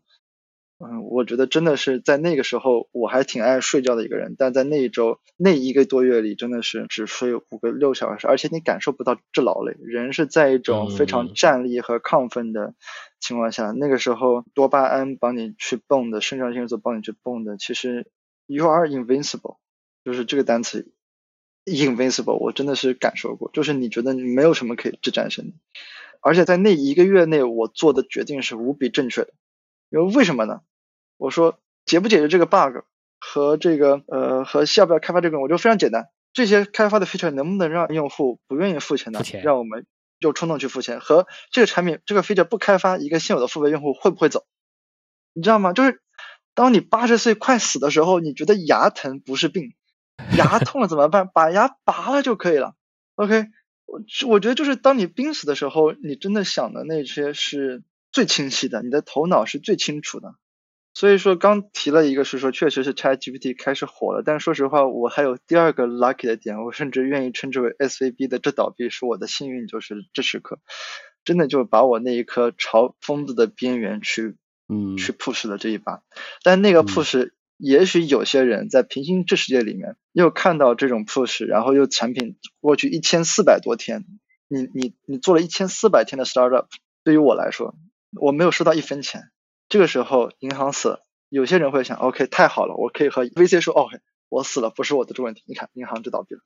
[0.78, 12.74] 嗯，我觉得真的是在那个时候我还挺爱睡觉的一个人，但在那一周那一个多月里，真的是只睡五个六小时，而且你感受不到这劳累，人是在一种非常站立和亢奋的
[13.20, 18.10] 情况下，那个时候多巴胺帮你去蹦的，肾上腺素帮你去蹦的，其实
[18.46, 19.58] you are invincible，
[20.04, 20.92] 就是这个单词。
[21.66, 25.52] Invincible，我真的是感受过，就是你觉得你没有什么可以去战胜的，
[26.20, 29.34] 而且在那一个月内，我做的决定是无比正确的。
[29.90, 30.60] 因为为什么呢？
[31.16, 32.84] 我说解不解决这个 bug
[33.18, 39.86] 和这个呃和要不要开发这个，我觉得非常简单，这些开发的 feature 能不能让用户不愿意付钱的，让我们
[40.18, 41.00] 有冲动去付钱？
[41.00, 44.44] 和这个产品这个 feature 不开发，一个现有的付费用户会不会走？
[45.32, 45.72] 你知道吗？
[45.72, 46.00] 就是
[46.54, 49.72] 当你八十岁快死的时候，你觉得牙疼不是病。
[50.36, 51.28] 牙痛了怎么办？
[51.32, 52.74] 把牙拔了就可以了。
[53.14, 53.46] OK，
[53.86, 57.82] 我我觉得就是当你濒死的时候，你真的想的那些是
[58.12, 60.34] 最清晰的，你的头脑是最清楚的。
[60.94, 64.22] 所以说刚提了一个是说，确实是 ChatGPT 开始火了。
[64.24, 70.58] 但说实话，我还有第二个 lucky 的点，我甚至愿意称之为 SVB 的这倒闭是我的幸运，就是这时刻
[71.24, 74.36] 真的就把我那一颗朝疯子的边缘去，
[74.68, 76.00] 嗯，去 push 了这一把。
[76.42, 77.30] 但那个 push。
[77.56, 84.04] 也许有些人在平行这世界里面又看到这种 push，然后又产品过去一千四百多天，
[84.48, 86.66] 你你你做了一千四百天的 startup，
[87.02, 87.74] 对于我来说，
[88.20, 89.30] 我没有收到一分钱。
[89.68, 96.40] 这个时候银行死了，有些人会想，OK，太好了，我可以和 VC 说，OK，我死了不是我的这问题，你看银行就倒闭了，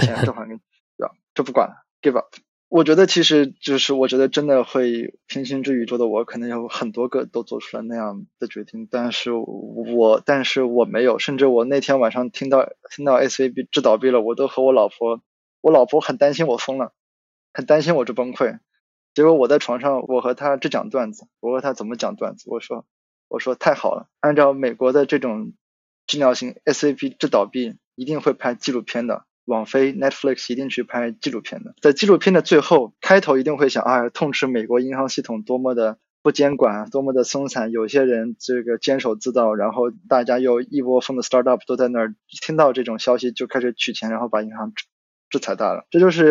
[0.00, 0.60] 钱这还给你，
[0.98, 1.14] 对吧？
[1.34, 2.34] 这不管了，give up。
[2.68, 15.20] 我觉得其实就是，我觉得真的会平行之宇宙的我，可能有很多个都做出了那样的决定，但是我但是我没有，甚至我那天晚上听到听到 SVB 制倒闭了，我都和我老婆，
[15.60, 16.92] 我老婆很担心我疯了，
[17.52, 18.58] 很担心我这崩溃。
[19.14, 22.50] 结果我在床上，我和她这讲段子，我和她怎么讲段子？
[22.50, 22.84] 我说
[23.28, 25.52] 我说太好了，按照美国的这种
[26.08, 29.24] 治疗型 SVB 制倒闭，一定会拍纪录片的。
[29.46, 42.14] 网飞 Netflix 一定去拍纪录片的，在纪录片的最后开头一定会想啊，痛斥美国银行系统多么的不监管，多么的松散，有些人这个坚守自盗，然后大家又一窝蜂的 startup 都在那儿
[42.44, 44.72] 听到这种消息就开始取钱，然后把银行
[45.30, 46.26] 制裁大了，这就是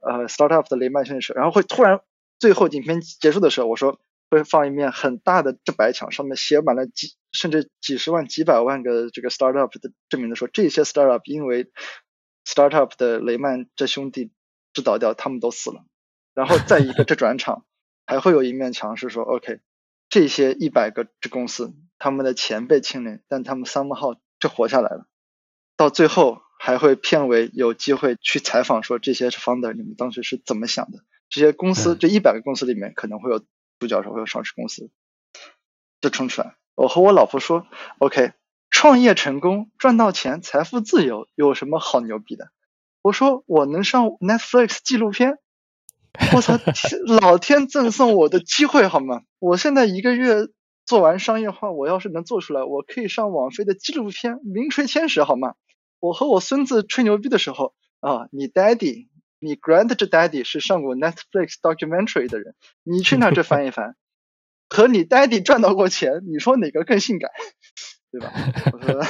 [0.00, 1.34] 呃 startup 的雷曼兄弟史。
[1.34, 2.00] 然后会突然
[2.38, 4.00] 最后影片结束的时候，我说
[4.30, 11.70] 会放一面很大的这白墙，上面写满了几甚至几十万几百万个这个 startup 的证明的说这些 startup 因为
[12.44, 14.30] startup 的雷曼这兄弟
[14.72, 15.84] 制倒掉，他们都死了。
[16.34, 17.64] 然后再一个这转场，
[18.06, 19.60] 还会有一面墙是说，OK，
[20.08, 25.06] 这些一百个这公司，他们的钱被清零，但他们 somehow 这活下来了。
[25.76, 30.98] 到最后还会片尾有机会去采访说这些 founder 你们当时是怎么想的？
[31.28, 33.40] 这些公司这一百个公司里面可能会有
[33.78, 34.90] 独角兽，会有上市公司，
[36.00, 36.56] 就冲出来。
[36.74, 37.66] 我和我老婆说
[37.98, 38.32] ，OK。
[38.74, 42.48] 创业成功赚到钱财富自由有什么好牛逼的？
[43.02, 45.38] 我说我能上 Netflix 纪录片，
[46.34, 46.58] 我操，
[47.22, 49.22] 老天赠送我的机会好吗？
[49.38, 50.48] 我现在一个月
[50.84, 55.54] 做完商业化，我要是能做出来，我可以上网飞的纪录片，名垂千史好吗？
[56.00, 59.06] 我和我孙子吹牛逼的时候啊，你 daddy，
[59.38, 63.94] 你 grand daddy 是上过 Netflix documentary 的人，你去那这翻一翻，
[64.68, 67.30] 和你 daddy 赚到过钱，你说哪个更性感，
[68.14, 68.32] 对吧？
[68.72, 69.00] 我说，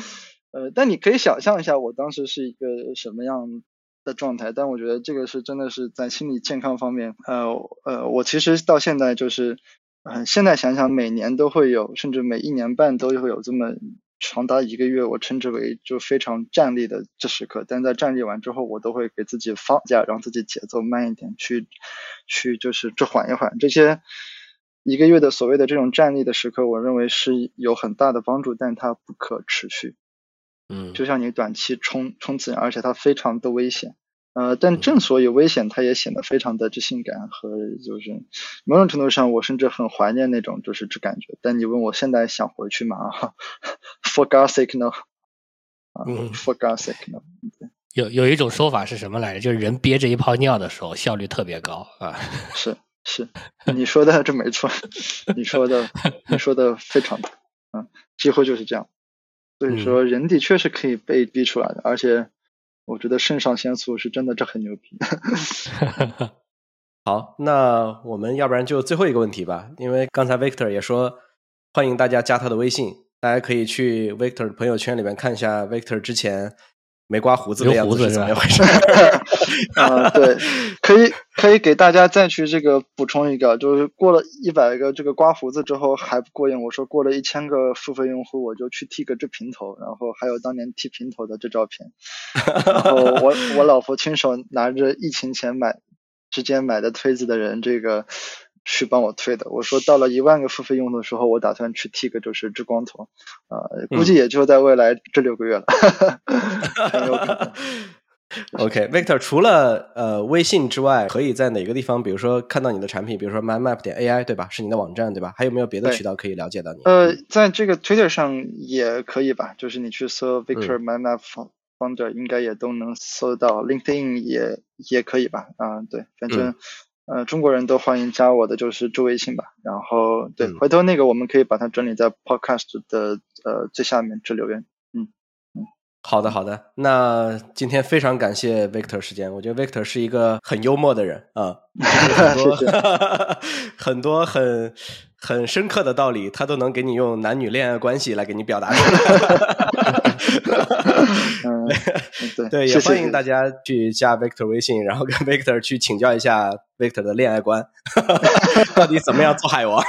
[0.52, 3.62] 呃，但你可以想象一下，我当时是一个什么样
[4.04, 4.52] 的状态。
[4.52, 7.52] 但我觉得这个是真的是在心理健康方面，呃
[7.84, 9.58] 呃，我其实到现在就是，
[10.04, 13.74] 嗯，现在想想，每年都会有，甚至每一年半都会有这么。
[14.20, 17.66] 长达一个月，我称之为就非常站立的这时刻。
[17.68, 21.66] 但在站立完之后，我都会给自己放假，让自己节奏慢一点，去
[22.26, 23.58] 去就是去缓一缓。
[23.58, 24.00] 这些
[24.84, 29.96] 一个月的所谓的这种站立的时刻，我认为是有很大的帮助，但它不可持续。
[30.68, 33.96] 嗯，就像你短期冲冲刺，而且它非常的危险。
[34.34, 37.50] 呃，但正所以危险，它也显得非常的之性感和
[37.84, 38.24] 就是
[38.64, 41.38] 某种程度上，我甚至很怀念那种就是这感觉。
[41.40, 42.96] 但你问我现在想回去吗？
[44.02, 44.92] For God's sake no！
[46.06, 47.22] 嗯，For God's sake no！
[47.94, 49.40] 有有一种说法是什么来着？
[49.40, 52.18] 就是人憋着一泡尿的时候效率特别高啊。
[52.54, 53.28] 是是，
[53.74, 54.70] 你说的这没错，
[55.36, 55.88] 你说的
[56.28, 57.30] 你说的非常对，
[57.72, 58.88] 嗯，几乎就是这样。
[59.58, 62.30] 所以说，人的确是可以被逼出来的，而且。
[62.86, 64.98] 我觉得肾上腺素是真的，这很牛逼。
[67.02, 71.18] 好，那我们要不然就最后一个问题吧，因为刚才 Victor 也说
[71.72, 76.54] 欢迎大家加他的微信，大家可以去 Victor 的朋友圈里面看一下 Victor 之前。
[77.06, 78.62] 没刮胡子的样子是怎么回事？
[79.78, 80.36] 啊，对，
[80.80, 91.92] 可以可以给大家再去这个补充一个，就是过了一百个这个刮胡子之后还不过瘾，我说过了一千个付费用户我就去剃个这平头，然后还有当年剃平头的这照片，
[92.66, 95.78] 然后我 我老婆亲手拿着疫情前买
[96.30, 98.06] 之间买的推子的人这个。
[98.64, 103.08] 去帮我推的，我说到了一万个付费用的时候，我打算去剃个就是直光头，
[103.48, 105.64] 啊，估计也就在未来这六个月了。
[108.58, 114.48] OK，Victor，除了呃微信之外，可以在哪个地方，比如说看到你的产品，比如说 MyMap 点 AI，对吧？
[114.50, 115.32] 是你的网站，对吧？
[115.36, 116.80] 还有没有别的渠道可以了解到你？
[116.84, 121.20] 呃，在这个 Twitter 上也可以吧，就是你去搜 Victor MyMap
[121.78, 123.62] Founder，应该也都能搜到。
[123.62, 124.58] LinkedIn 也
[124.90, 125.46] 也可以吧？
[125.58, 126.56] 啊，对，反正。
[127.06, 134.64] 呃，中国人都欢迎加我的就是助微信吧，然后对，回头那个我们可以把它整理在 Podcast 的呃最下面这留言。
[134.94, 135.08] 嗯
[135.54, 135.66] 嗯，
[136.02, 141.56] 好的好的，那今天非常感谢 Victor 时间，我觉得 Victor 是一个很幽默的人啊，
[142.16, 142.56] 很多
[143.76, 144.74] 很多很
[145.18, 150.00] 很深刻的道理，他都能给你用男女恋爱关系来给你表达出来。
[151.44, 151.66] 嗯，
[152.36, 157.64] 对对，也欢迎大家去加 Victor 微信，然后跟 Victor 去请教一下 Victor 的恋爱观，
[158.74, 159.82] 到底怎么样做海王？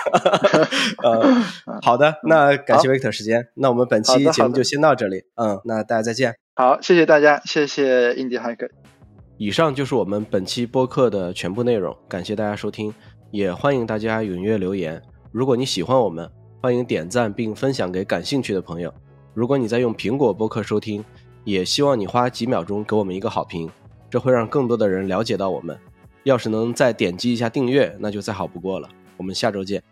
[1.04, 1.44] 呃，
[1.82, 5.24] 好的，那感谢 Victor 时间，那我们本期节目就先到这里。
[5.36, 6.36] 嗯，那大家再见。
[6.56, 8.70] 好，谢谢大家，谢谢 Indie Hacker。
[9.38, 12.94] 以上就是我们本期播客的全部内容，感谢大家收听，
[13.32, 15.02] 也欢迎大家踊跃留言。
[15.34, 16.30] 如果你喜欢我们，
[16.62, 18.94] 欢迎点赞并分享给感兴趣的朋友。
[19.36, 21.04] 如果你在用苹果播客收听，
[21.44, 23.70] 也希望你花几秒钟给我们一个好评，
[24.10, 25.78] 这会让更多的人了解到我们。
[26.24, 28.88] 要是能再点击一下订阅，那就再好不过了。
[29.18, 29.84] 我们下周见。